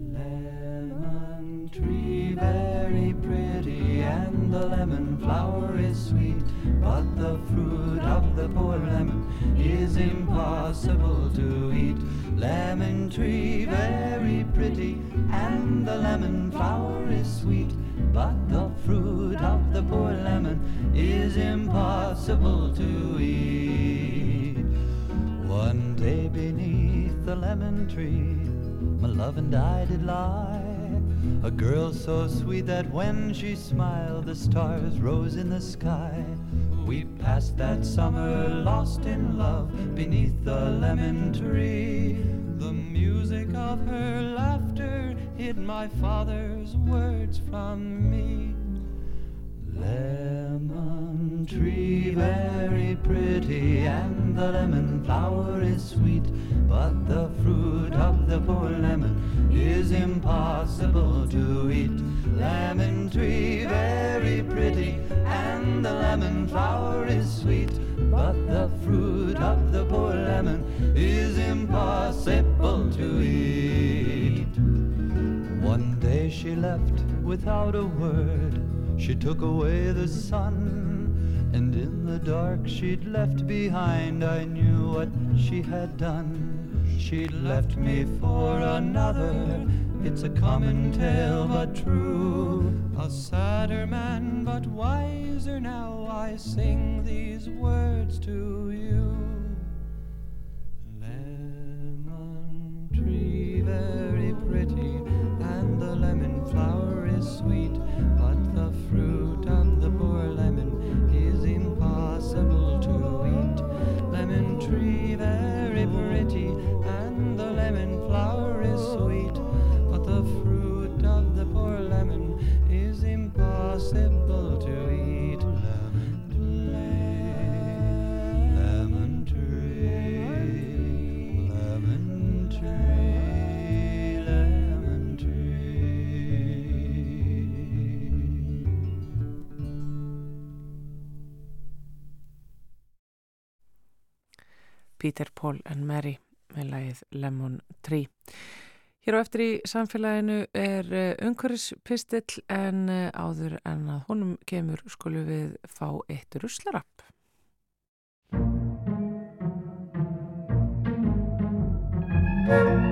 [0.00, 6.36] Lemon tree, very pretty, and the lemon flower is sweet.
[6.80, 9.26] But the fruit of the poor lemon
[9.58, 11.96] is impossible to eat.
[12.36, 17.72] Lemon tree, very pretty, and the lemon flower is sweet.
[18.12, 24.64] But the fruit of the poor lemon is impossible to eat.
[25.44, 28.57] One day beneath the lemon tree,
[29.00, 31.00] my love and I did lie.
[31.44, 36.24] A girl so sweet that when she smiled, the stars rose in the sky.
[36.84, 42.24] We passed that summer lost in love beneath the lemon tree.
[42.56, 48.54] The music of her laughter hid my father's words from me.
[49.74, 56.24] Lemon tree very pretty and the lemon flower is sweet
[56.68, 57.87] but the fruit
[58.48, 59.14] poor lemon.
[59.52, 61.98] Is impossible to eat.
[62.34, 64.92] Lemon tree very pretty
[65.26, 67.72] and the lemon flower is sweet.
[68.10, 70.64] But the fruit of the poor lemon
[70.96, 74.54] is impossible to eat.
[75.74, 78.54] One day she left without a word.
[78.98, 85.10] She took away the sun, and in the dark she'd left behind, I knew what
[85.36, 86.57] she had done.
[87.08, 89.66] She'd left me for another,
[90.04, 92.70] it's a common tale but true.
[92.98, 99.16] A sadder man but wiser now, I sing these words to you.
[101.00, 105.00] Lemon tree very pretty,
[105.40, 107.72] and the lemon flower is sweet,
[108.18, 109.27] but the fruit
[144.98, 146.16] Peter, Paul and Mary
[146.54, 148.08] með lagið Lemon Tree.
[149.06, 150.90] Hér á eftir í samfélaginu er
[151.24, 157.06] umhverfispistill en eh, áður en að honum kemur skulum við fá eitt ruslarapp.
[162.48, 162.87] Þá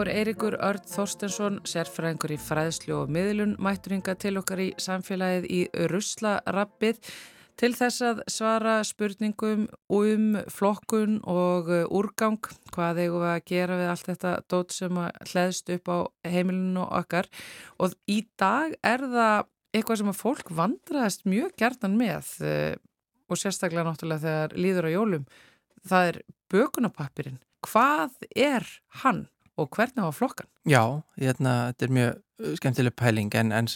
[0.00, 5.58] er Eirikur Örd Þorstensson, sérfræðingur í fræðslu og miðlun, mætturinga til okkar í samfélagið í
[5.90, 7.00] Ruslarappið
[7.60, 12.38] til þess að svara spurningum um flokkun og úrgang,
[12.72, 15.00] hvað eigum við að gera við allt þetta dót sem
[15.32, 17.28] hlæðst upp á heimilinu okkar
[17.76, 22.78] og í dag er það eitthvað sem að fólk vandraðist mjög gertan með eh,
[23.30, 25.28] og sérstaklega náttúrulega þegar líður á jólum,
[25.86, 27.38] það er bökunapappirinn.
[27.68, 28.66] Hvað er
[29.04, 29.26] hann?
[29.60, 30.48] Og hvernig á flokkan?
[30.68, 33.68] Já, hérna, þetta er mjög uh, skemmtileg pæling en, en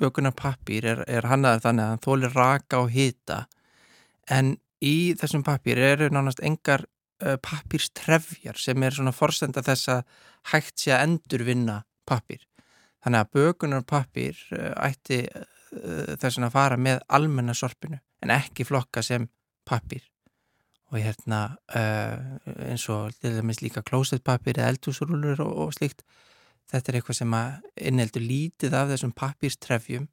[0.00, 3.44] bökunarpappir, er, er hannaður þannig að hann þólir raka og hita
[4.30, 6.86] en í þessum pappir eru nánast engar
[7.22, 10.02] uh, pappirstrefjar sem er svona forstenda þess að
[10.52, 12.42] hægt sé að endurvinna pappir.
[13.04, 19.04] Þannig að bökunarpappir uh, ætti uh, þess að fara með almenna sorpinu en ekki flokka
[19.04, 19.28] sem
[19.68, 20.04] pappir
[20.94, 21.40] og hérna
[21.74, 22.38] uh,
[22.70, 26.04] eins og til dæmis líka klósetpapir eða eldhúsrúlur og, og slíkt
[26.70, 30.06] þetta er eitthvað sem að inneldur lítið af þessum papírstrefjum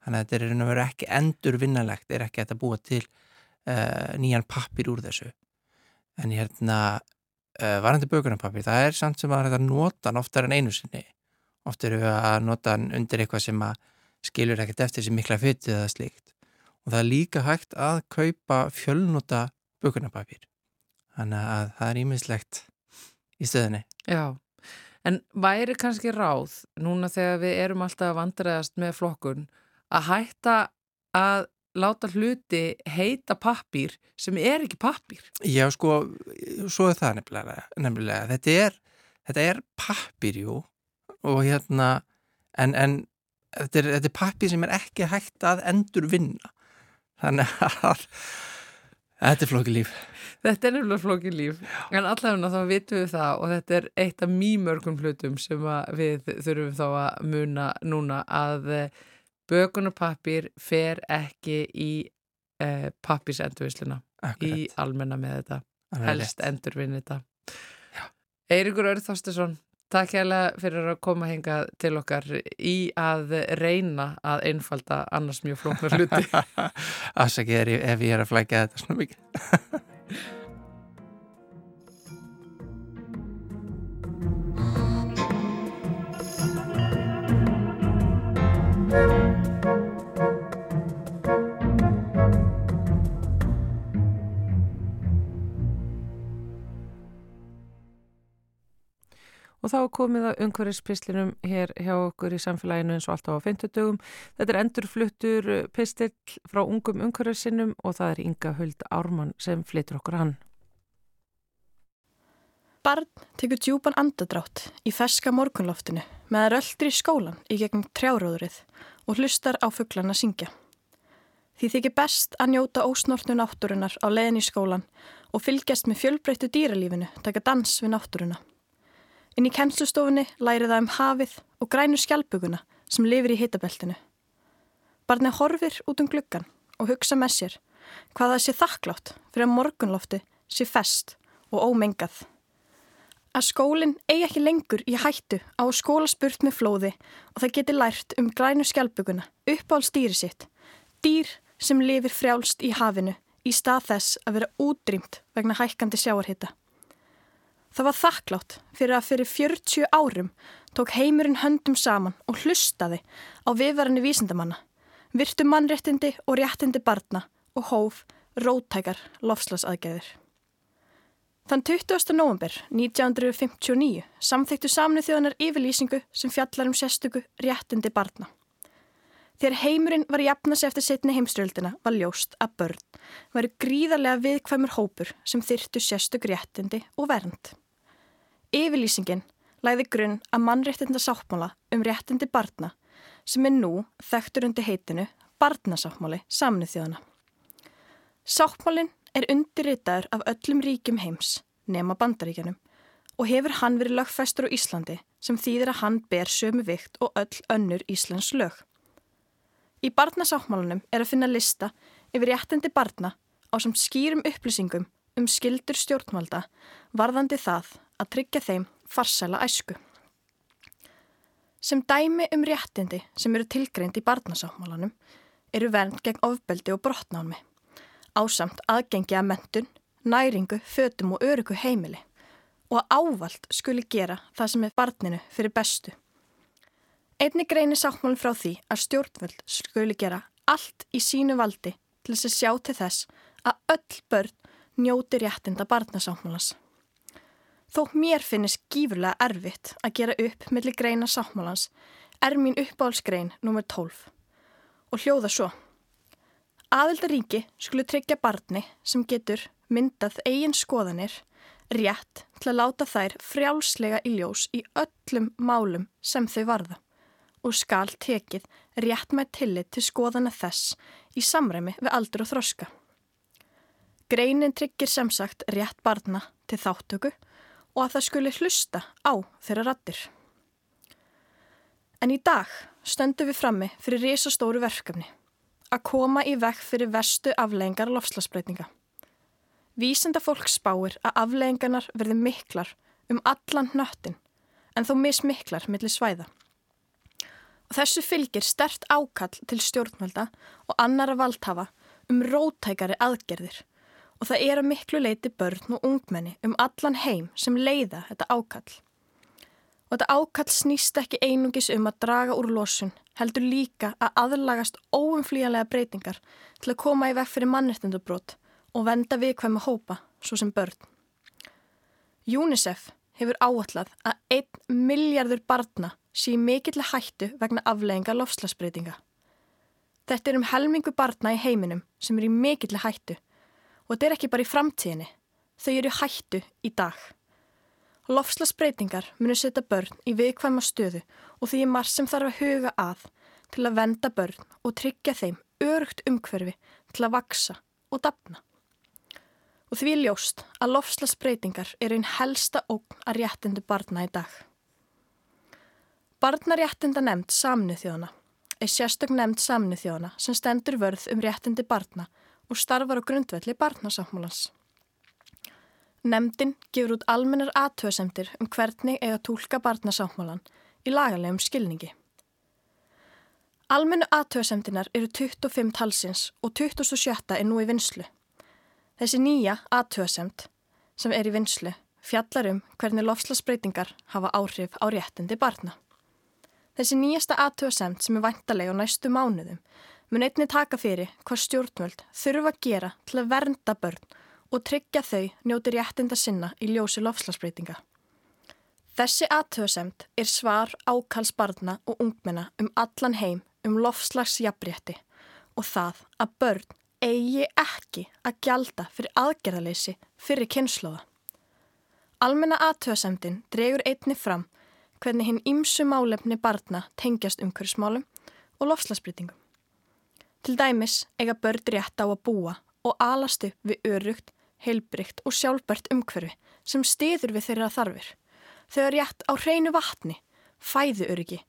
[0.00, 3.02] þannig að þetta er einhvern veginn ekki endur vinnalegt, þetta er ekki að búa til
[3.02, 5.28] uh, nýjan papír úr þessu.
[6.20, 10.72] En hérna uh, varandi bökunarpapír, það er samt sem að þetta nota oftar en einu
[10.74, 11.04] sinni.
[11.68, 13.76] Ofta eru að nota undir eitthvað sem að
[14.24, 16.34] skilur ekkert eftir þessi mikla fytið eða slíkt.
[16.86, 19.42] Og það er líka hægt að kaupa fjölnota
[19.84, 20.42] bukunapapír.
[21.16, 22.62] Þannig að það er ímislegt
[23.40, 23.80] í stöðinni.
[24.06, 24.24] Já,
[25.08, 29.48] en væri kannski ráð núna þegar við erum alltaf vandræðast með flokkun
[29.90, 30.58] að hætta
[31.16, 35.22] að láta hluti heita pappír sem er ekki pappír?
[35.46, 36.02] Já, sko,
[36.68, 37.56] svo er það nefnilega.
[37.78, 38.28] nefnilega.
[38.34, 38.78] Þetta er,
[39.28, 40.58] þetta er pappír, jú,
[41.22, 41.90] og hérna,
[42.58, 42.96] en, en
[43.54, 46.54] þetta er, er pappír sem er ekki hægt að endur vinna.
[47.20, 47.54] Þannig
[47.86, 48.06] að
[49.20, 49.92] Þetta er flókið líf.
[50.40, 51.58] Þetta er nefnilega flókið líf,
[51.92, 55.66] en allavega þá vitum við það og þetta er eitt af mýmörgum hlutum sem
[55.98, 59.02] við þurfum þá að muna núna að eh,
[59.50, 61.90] bökunarpappir fer ekki í
[62.64, 64.00] eh, pappisendurvisluna
[64.40, 65.60] í almenna með þetta,
[66.06, 67.20] helst endurvinn þetta.
[68.50, 69.58] Eirikur Örþástesson,
[69.90, 72.26] Takk hérlega fyrir að koma hinga til okkar
[72.56, 76.26] í að reyna að einfalda annars mjög flóknar hluti.
[77.24, 80.30] Afsakið ef ég er að flækja þetta svona mikið.
[99.60, 103.46] Og þá er komið að umhverfispistlinum hér hjá okkur í samfélaginu eins og alltaf á
[103.46, 103.98] 50 dögum.
[104.38, 110.00] Þetta er endurfluttur pistill frá ungum umhverfissinnum og það er Inga Huld Ármann sem flytur
[110.00, 110.38] okkur hann.
[112.80, 113.04] Barn
[113.36, 116.00] tekur djúpan andadrátt í ferska morgunloftinu
[116.32, 118.56] með að röldur í skólan í gegnum trjáróðurinn
[119.04, 120.48] og hlustar á fugglarna syngja.
[121.60, 124.86] Því þykir best að njóta ósnortnu náttúrunar á leðin í skólan
[125.36, 128.40] og fylgjast með fjölbreyttu dýralífinu taka dans við náttúruna.
[129.40, 131.30] Inn í kennslustofunni læri það um hafið
[131.64, 132.58] og grænu skjálpuguna
[132.92, 133.94] sem lifir í hitabeltinu.
[135.08, 136.44] Barnið horfir út um gluggan
[136.76, 137.54] og hugsa með sér
[138.12, 141.16] hvað það sé þakklátt fyrir að morgunlofti sé fest
[141.48, 142.20] og ómengað.
[143.32, 146.92] Að skólinn eigi ekki lengur í hættu á skóla spurt með flóði
[147.32, 150.50] og það geti lært um grænu skjálpuguna upp á stýri sitt,
[151.00, 153.16] dýr sem lifir frjálst í hafinu
[153.48, 156.52] í stað þess að vera útrýmt vegna hækkandi sjáarhita.
[157.70, 160.30] Það var þakklátt fyrir að fyrir 40 árum
[160.74, 162.98] tók heimurinn höndum saman og hlustaði
[163.46, 164.58] á viðvarinni vísindamanna,
[165.14, 168.02] virtu mannréttindi og réttindi barna og hóf
[168.38, 170.06] rótækar lofslasaðgæðir.
[171.50, 172.14] Þann 20.
[172.14, 178.30] november 1959 samþyktu samnu þjóðanar yfirlýsingu sem fjallar um sérstöku réttindi barna.
[179.40, 182.82] Þegar heimurinn var jafnast eftir setni heimströldina var ljóst að börn
[183.32, 187.54] varu gríðarlega viðkvæmur hópur sem þyrtu sérstök réttindi og vernd.
[188.52, 189.24] Yfirlýsingin
[189.64, 192.74] læði grunn að mannréttinda sáttmála um réttindi barna
[193.24, 193.72] sem er nú
[194.10, 195.08] þekktur undir heitinu
[195.40, 196.98] Barnasáttmáli samnið þjóðana.
[198.28, 202.58] Sáttmálinn er undirritaður af öllum ríkjum heims nema bandaríkjanum
[203.16, 207.16] og hefur hann verið lögfestur á Íslandi sem þýðir að hann ber sömu vikt og
[207.16, 208.52] öll önnur Íslands lög.
[209.80, 211.70] Í barnasáttmálunum er að finna lista
[212.12, 213.14] yfir réttindi barna
[213.48, 214.84] á sem skýrum upplýsingum
[215.16, 216.42] um skildur stjórnvalda
[216.96, 217.70] varðandi það
[218.00, 219.76] að tryggja þeim farsæla æsku.
[221.60, 224.92] Sem dæmi um réttindi sem eru tilgreind í barnasáttmálunum
[225.56, 227.36] eru vernd gegn ofbeldi og brotnámi,
[228.16, 229.68] ásamt aðgengi að mentun,
[230.04, 232.00] næringu, fötum og örugu heimili
[232.70, 235.92] og að ávalt skuli gera það sem er barninu fyrir bestu.
[237.20, 242.28] Einni greinir sáttmálinn frá því að stjórnvöld skuli gera allt í sínu valdi til þess
[242.30, 243.10] að sjá til þess
[243.44, 244.32] að öll börn
[244.86, 246.54] njóti réttinda barnasáttmálans.
[247.68, 251.68] Þó mér finnist gífurlega erfitt að gera upp millir greina sáttmálans
[252.24, 253.68] er mín uppáhalsgrein nr.
[253.68, 254.02] 12
[254.88, 255.52] og hljóða svo.
[256.72, 261.20] Aðildaríki skulu tryggja barni sem getur myndað eigin skoðanir
[261.68, 266.86] rétt til að láta þær frjálslega í ljós í öllum málum sem þau varða
[267.46, 268.44] og skal tekið
[268.84, 270.76] rétt með tillit til skoðana þess
[271.16, 272.68] í samræmi við aldur og þroska.
[274.10, 277.12] Greinin tryggir sem sagt rétt barna til þáttöku
[277.76, 279.12] og að það skuli hlusta á
[279.44, 280.00] þeirra rattir.
[282.00, 282.50] En í dag
[282.82, 285.06] stöndum við frammi fyrir risastóru verkefni
[285.70, 288.66] að koma í vekk fyrir vestu afleggingar lofslagsbreytinga.
[289.78, 292.74] Vísenda fólk spáir að afleggingarnar verði miklar
[293.12, 294.18] um allan nöttin
[294.74, 296.26] en þó mismiklar millir svæða.
[297.70, 300.26] Þessu fylgir stert ákall til stjórnvalda
[300.66, 301.68] og annara valdhafa
[302.10, 303.60] um rótækari aðgerðir
[304.20, 308.26] og það er að miklu leiti börn og ungmenni um allan heim sem leiða þetta
[308.28, 308.72] ákall.
[309.88, 314.76] Og þetta ákall snýst ekki einungis um að draga úr losun, heldur líka að aðlagast
[314.94, 316.20] óumflíjanlega breytingar
[316.60, 318.36] til að koma í vekk fyrir mannrettindubrót
[318.74, 320.76] og venda viðkvæma hópa, svo sem börn.
[322.26, 328.96] UNICEF hefur áallad að 1 miljardur barna sé mikill hættu vegna aflegginga lofslagsbreytinga.
[330.10, 333.16] Þetta er um helmingu barna í heiminum sem eru í mikill hættu
[333.86, 335.06] og þetta er ekki bara í framtíðinni,
[335.58, 336.98] þau eru hættu í dag.
[338.10, 341.02] Lofslagsbreytingar munir setja börn í viðkvæma stöðu
[341.38, 343.06] og því er marg sem þarf að huga að
[343.54, 346.56] til að venda börn og tryggja þeim örugt umhverfi
[346.94, 347.58] til að vaksa
[347.90, 348.42] og dapna.
[349.70, 354.49] Og því er ljóst að lofslagsbreytingar eru einn helsta ógn að réttindu barna í dag.
[356.20, 358.10] Barnaréttinda nefnd samnu þjóðana
[358.60, 362.04] er sérstök nefnd samnu þjóðana sem stendur vörð um réttindi barna
[362.52, 364.50] og starfar á grundvelli barnasáttmálans.
[366.04, 370.44] Nemndin gefur út almennar aðtöðsendir um hvernig eiga tólka barnasáttmálan
[370.84, 371.94] í lagalegum skilningi.
[373.72, 378.04] Almennu aðtöðsendinar eru 25 talsins og 27 er nú í vinslu.
[379.00, 380.50] Þessi nýja aðtöðsend
[381.00, 385.80] sem er í vinslu fjallar um hvernig lofslagsbreytingar hafa áhrif á réttindi barna.
[386.80, 389.58] Þessi nýjasta aðtöðasemt sem er vantalega á næstu mánuðum
[390.08, 394.14] mun einni taka fyrir hvað stjórnvöld þurfa að gera til að vernda börn
[394.48, 397.74] og tryggja þau njóti réttinda sinna í ljósi lofslagsbreytinga.
[398.96, 404.96] Þessi aðtöðsemt er svar ákals barna og ungmenna um allan heim um lofslagsjabrétti
[405.60, 411.04] og það að börn eigi ekki að gjalda fyrir aðgerðaleysi fyrir kynnslóða.
[412.24, 414.48] Almenna aðtöðsemtin dregur einni fram
[415.00, 418.04] hvernig hinn ymsu málefni barna tengjast umhverfsmálum
[418.60, 419.36] og lofslagsbrytingum.
[420.42, 424.32] Til dæmis eiga börn rétt á að búa og alastu við örugt,
[424.64, 426.32] heilbrygt og sjálfbært umhverfi
[426.64, 428.08] sem stiður við þeirra þarfir.
[428.72, 430.16] Þau er rétt á hreinu vatni,
[430.60, 431.40] fæðu öryggi,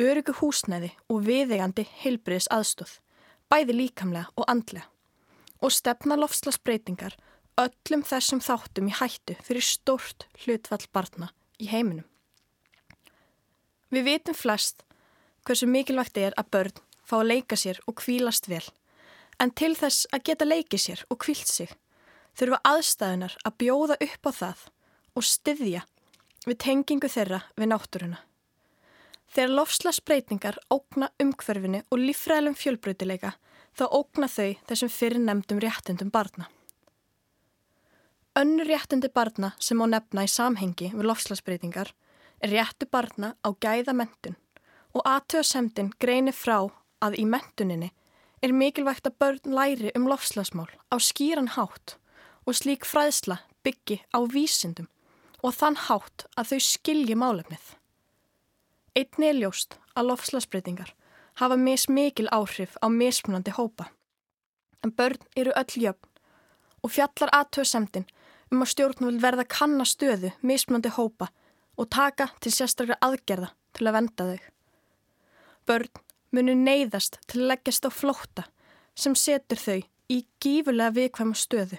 [0.00, 2.98] öryggu húsnæði og viðegandi heilbriðs aðstóð,
[3.48, 4.88] bæði líkamlega og andlega.
[5.62, 7.14] Og stefna lofslagsbreytingar
[7.60, 11.30] öllum þessum þáttum í hættu fyrir stórt hlutfall barna
[11.60, 12.08] í heiminum.
[13.94, 14.82] Við vitum flest
[15.46, 18.64] hversu mikilvægt er að börn fá að leika sér og kvílast vel,
[19.38, 21.70] en til þess að geta leikið sér og kvílt sig
[22.34, 24.64] þurfa aðstæðunar að bjóða upp á það
[25.14, 25.84] og styðja
[26.44, 28.18] við tengingu þeirra við náttúruna.
[29.30, 33.36] Þegar lofslagsbreytingar ógna umhverfinu og lífræðilum fjölbreytileika
[33.78, 36.48] þá ógna þau þessum fyrir nefndum réttundum barna.
[38.34, 41.94] Önnur réttundi barna sem á nefna í samhengi við lofslagsbreytingar
[42.52, 44.36] réttu barna á gæða mentun
[44.94, 46.58] og aðtöðasemdin greinir frá
[47.04, 47.90] að í mentuninni
[48.44, 51.96] er mikilvægt að börn læri um lofslagsmál á skýran hátt
[52.44, 54.90] og slík fræðsla byggi á vísindum
[55.42, 57.64] og þann hátt að þau skilji málefnið.
[58.94, 60.92] Einni er ljóst að lofslagsbreytingar
[61.40, 63.88] hafa mis mikil áhrif á mismunandi hópa.
[64.84, 66.10] En börn eru öll jöfn
[66.84, 68.06] og fjallar aðtöðsemdin
[68.52, 71.30] um að stjórnvöld verða kanna stöðu mismunandi hópa
[71.76, 74.42] og taka til sérstaklega aðgerða til að venda þau.
[75.64, 75.90] Börn
[76.34, 78.46] munu neyðast til að leggjast á flótta
[78.94, 79.80] sem setur þau
[80.12, 81.78] í gífulega viðkvæma stöðu.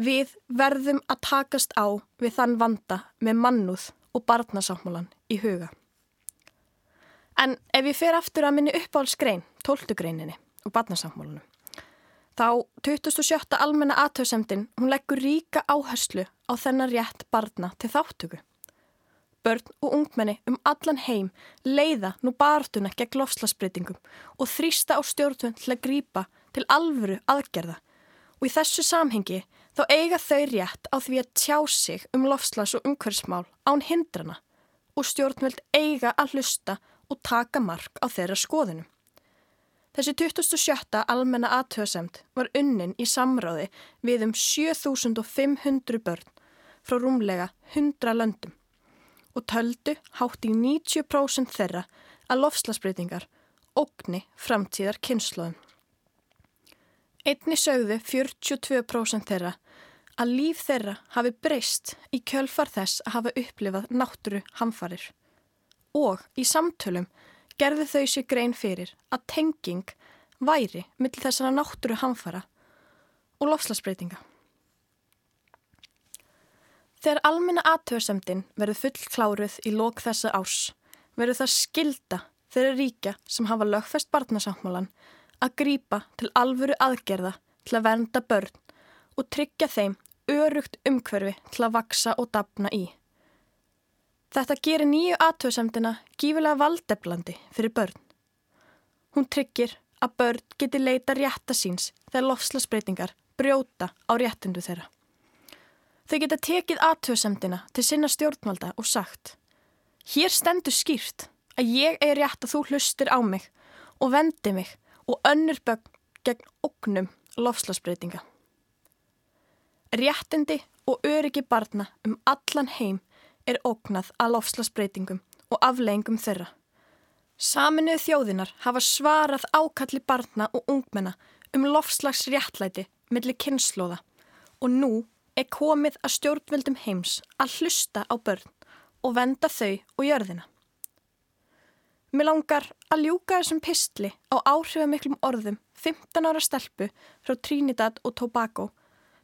[0.00, 5.70] Við verðum að takast á við þann vanda með mannúð og barnasáttmálan í huga.
[7.40, 10.34] En ef ég fer aftur að minni uppáhaldsgrein, tóltugreininni
[10.66, 11.44] og barnasáttmálanum,
[12.36, 13.56] þá 27.
[13.56, 18.40] almenna aðtöðsemdin hún leggur ríka áherslu á þennan rétt barna til þáttöku.
[19.44, 21.30] Börn og ungmenni um allan heim
[21.64, 23.96] leiða nú bartuna gegn lofslagsbreytingum
[24.36, 27.78] og þrýsta á stjórnvönd til að grýpa til alvöru aðgerða
[28.40, 29.40] og í þessu samhengi
[29.76, 34.36] þá eiga þau rétt á því að tjá sig um lofslags- og umhverfsmál án hindrana
[34.96, 36.76] og stjórnvöld eiga að hlusta
[37.08, 38.86] og taka mark á þeirra skoðunum.
[39.96, 41.02] Þessi 2007.
[41.08, 43.66] almenna aðtöðsemt var unnin í samráði
[44.06, 46.28] við um 7500 börn
[46.86, 48.59] frá rúmlega 100 löndum
[49.34, 51.84] og töldu hátt í 90% þeirra
[52.30, 53.26] að lofslagsbreytingar
[53.78, 55.56] ógni framtíðar kynnslóðum.
[57.26, 59.54] Einni sögðu 42% þeirra
[60.20, 65.04] að líf þeirra hafi breyst í kjölfar þess að hafa upplifað náttúru hamfarir
[65.96, 67.08] og í samtölum
[67.60, 69.94] gerðu þau sér grein fyrir að tenging
[70.40, 72.44] væri mill þessara náttúru hamfara
[73.40, 74.20] og lofslagsbreytinga.
[77.00, 80.58] Þegar almenna aðtöðsemdin verður full kláruð í lók þessa árs
[81.16, 82.18] verður það skilda
[82.52, 84.90] þeirra ríkja sem hafa lögfest barnasáttmálan
[85.40, 87.32] að grýpa til alvöru aðgerða
[87.64, 88.60] til að vernda börn
[89.16, 89.96] og tryggja þeim
[90.30, 92.84] örugt umhverfi til að vaksa og dapna í.
[94.30, 97.96] Þetta gerir nýju aðtöðsemdina gífilega valdeflandi fyrir börn.
[99.16, 104.86] Hún tryggir að börn geti leita rétta síns þegar lofslagsbreytingar brjóta á réttundu þeirra.
[106.10, 109.36] Þau geta tekið aðtöðsemdina til sinna stjórnvalda og sagt
[110.10, 113.44] Hér stendur skýrt að ég er rétt að þú hlustir á mig
[114.02, 114.72] og vendi mig
[115.06, 115.92] og önnur bögn
[116.26, 117.06] gegn oknum
[117.38, 118.24] lofslagsbreytinga.
[119.94, 120.58] Réttindi
[120.90, 122.98] og öryggi barna um allan heim
[123.46, 126.48] er oknað að lofslagsbreytingum og afleggingum þeirra.
[127.38, 131.14] Saminuð þjóðinar hafa svarað ákalli barna og ungmenna
[131.54, 134.02] um lofslagsréttlæti millir kynnslóða
[134.58, 134.92] og nú
[135.40, 138.48] er komið að stjórnvöldum heims að hlusta á börn
[139.06, 140.44] og venda þau og jörðina.
[142.10, 146.90] Mér langar að ljúka þessum pistli á áhrifamiklum orðum 15 ára stelpu
[147.22, 148.70] frá Trinidad og Tobago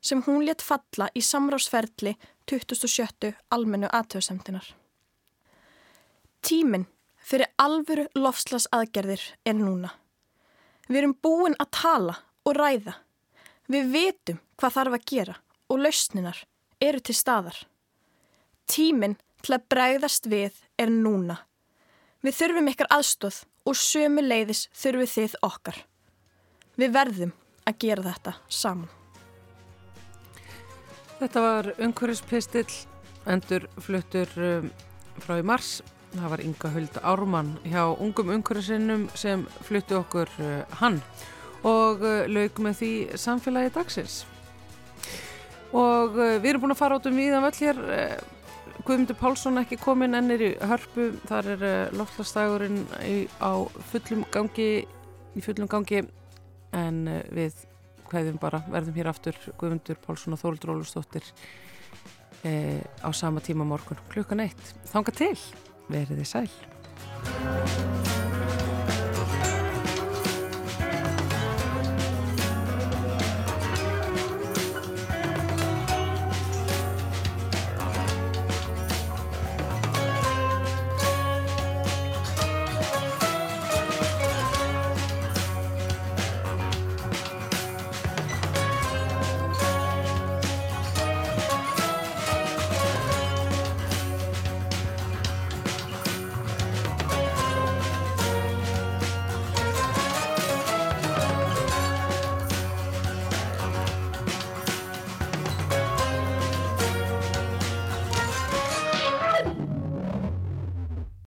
[0.00, 2.14] sem hún létt falla í samráðsferðli
[2.46, 4.68] 2007 almennu aðtöðsemtinar.
[6.46, 6.86] Tíminn
[7.18, 9.90] fyrir alvöru lofslas aðgerðir er núna.
[10.86, 12.14] Við erum búin að tala
[12.46, 12.94] og ræða.
[13.66, 15.36] Við vitum hvað þarf að gera
[15.68, 16.44] og lausninar
[16.82, 17.58] eru til staðar.
[18.66, 21.40] Tíminn til að bregðast við er núna.
[22.24, 25.78] Við þurfum ykkar aðstóð og sömu leiðis þurfum þið okkar.
[26.76, 27.34] Við verðum
[27.66, 28.90] að gera þetta saman.
[31.16, 32.72] Þetta var umhverfispistill
[33.26, 34.68] endur fluttur um,
[35.22, 35.80] frá í mars.
[36.16, 41.00] Það var Inga Huld Ármann hjá ungum umhverjusinnum sem fluttu okkur uh, hann
[41.66, 44.24] og uh, laug með því samfélagi dagsins.
[45.76, 47.84] Og uh, við erum búin að fara át um viðan völl hér.
[48.86, 51.08] Guðmundur Pálsson ekki komin ennir í hörpu.
[51.26, 51.64] Þar er
[51.96, 52.84] loftlastagurinn
[53.42, 53.52] á
[53.90, 54.84] fullum gangi,
[55.34, 56.04] í fullum gangi
[56.76, 57.00] en
[57.34, 57.56] við
[58.10, 61.26] hvaðum bara verðum hér aftur Guðmundur Pálsson og Þórildur Ólustóttir
[62.46, 64.74] eh, á sama tíma morgun klukkan eitt.
[64.92, 65.36] Þanga til!
[65.90, 68.05] Verðið sæl.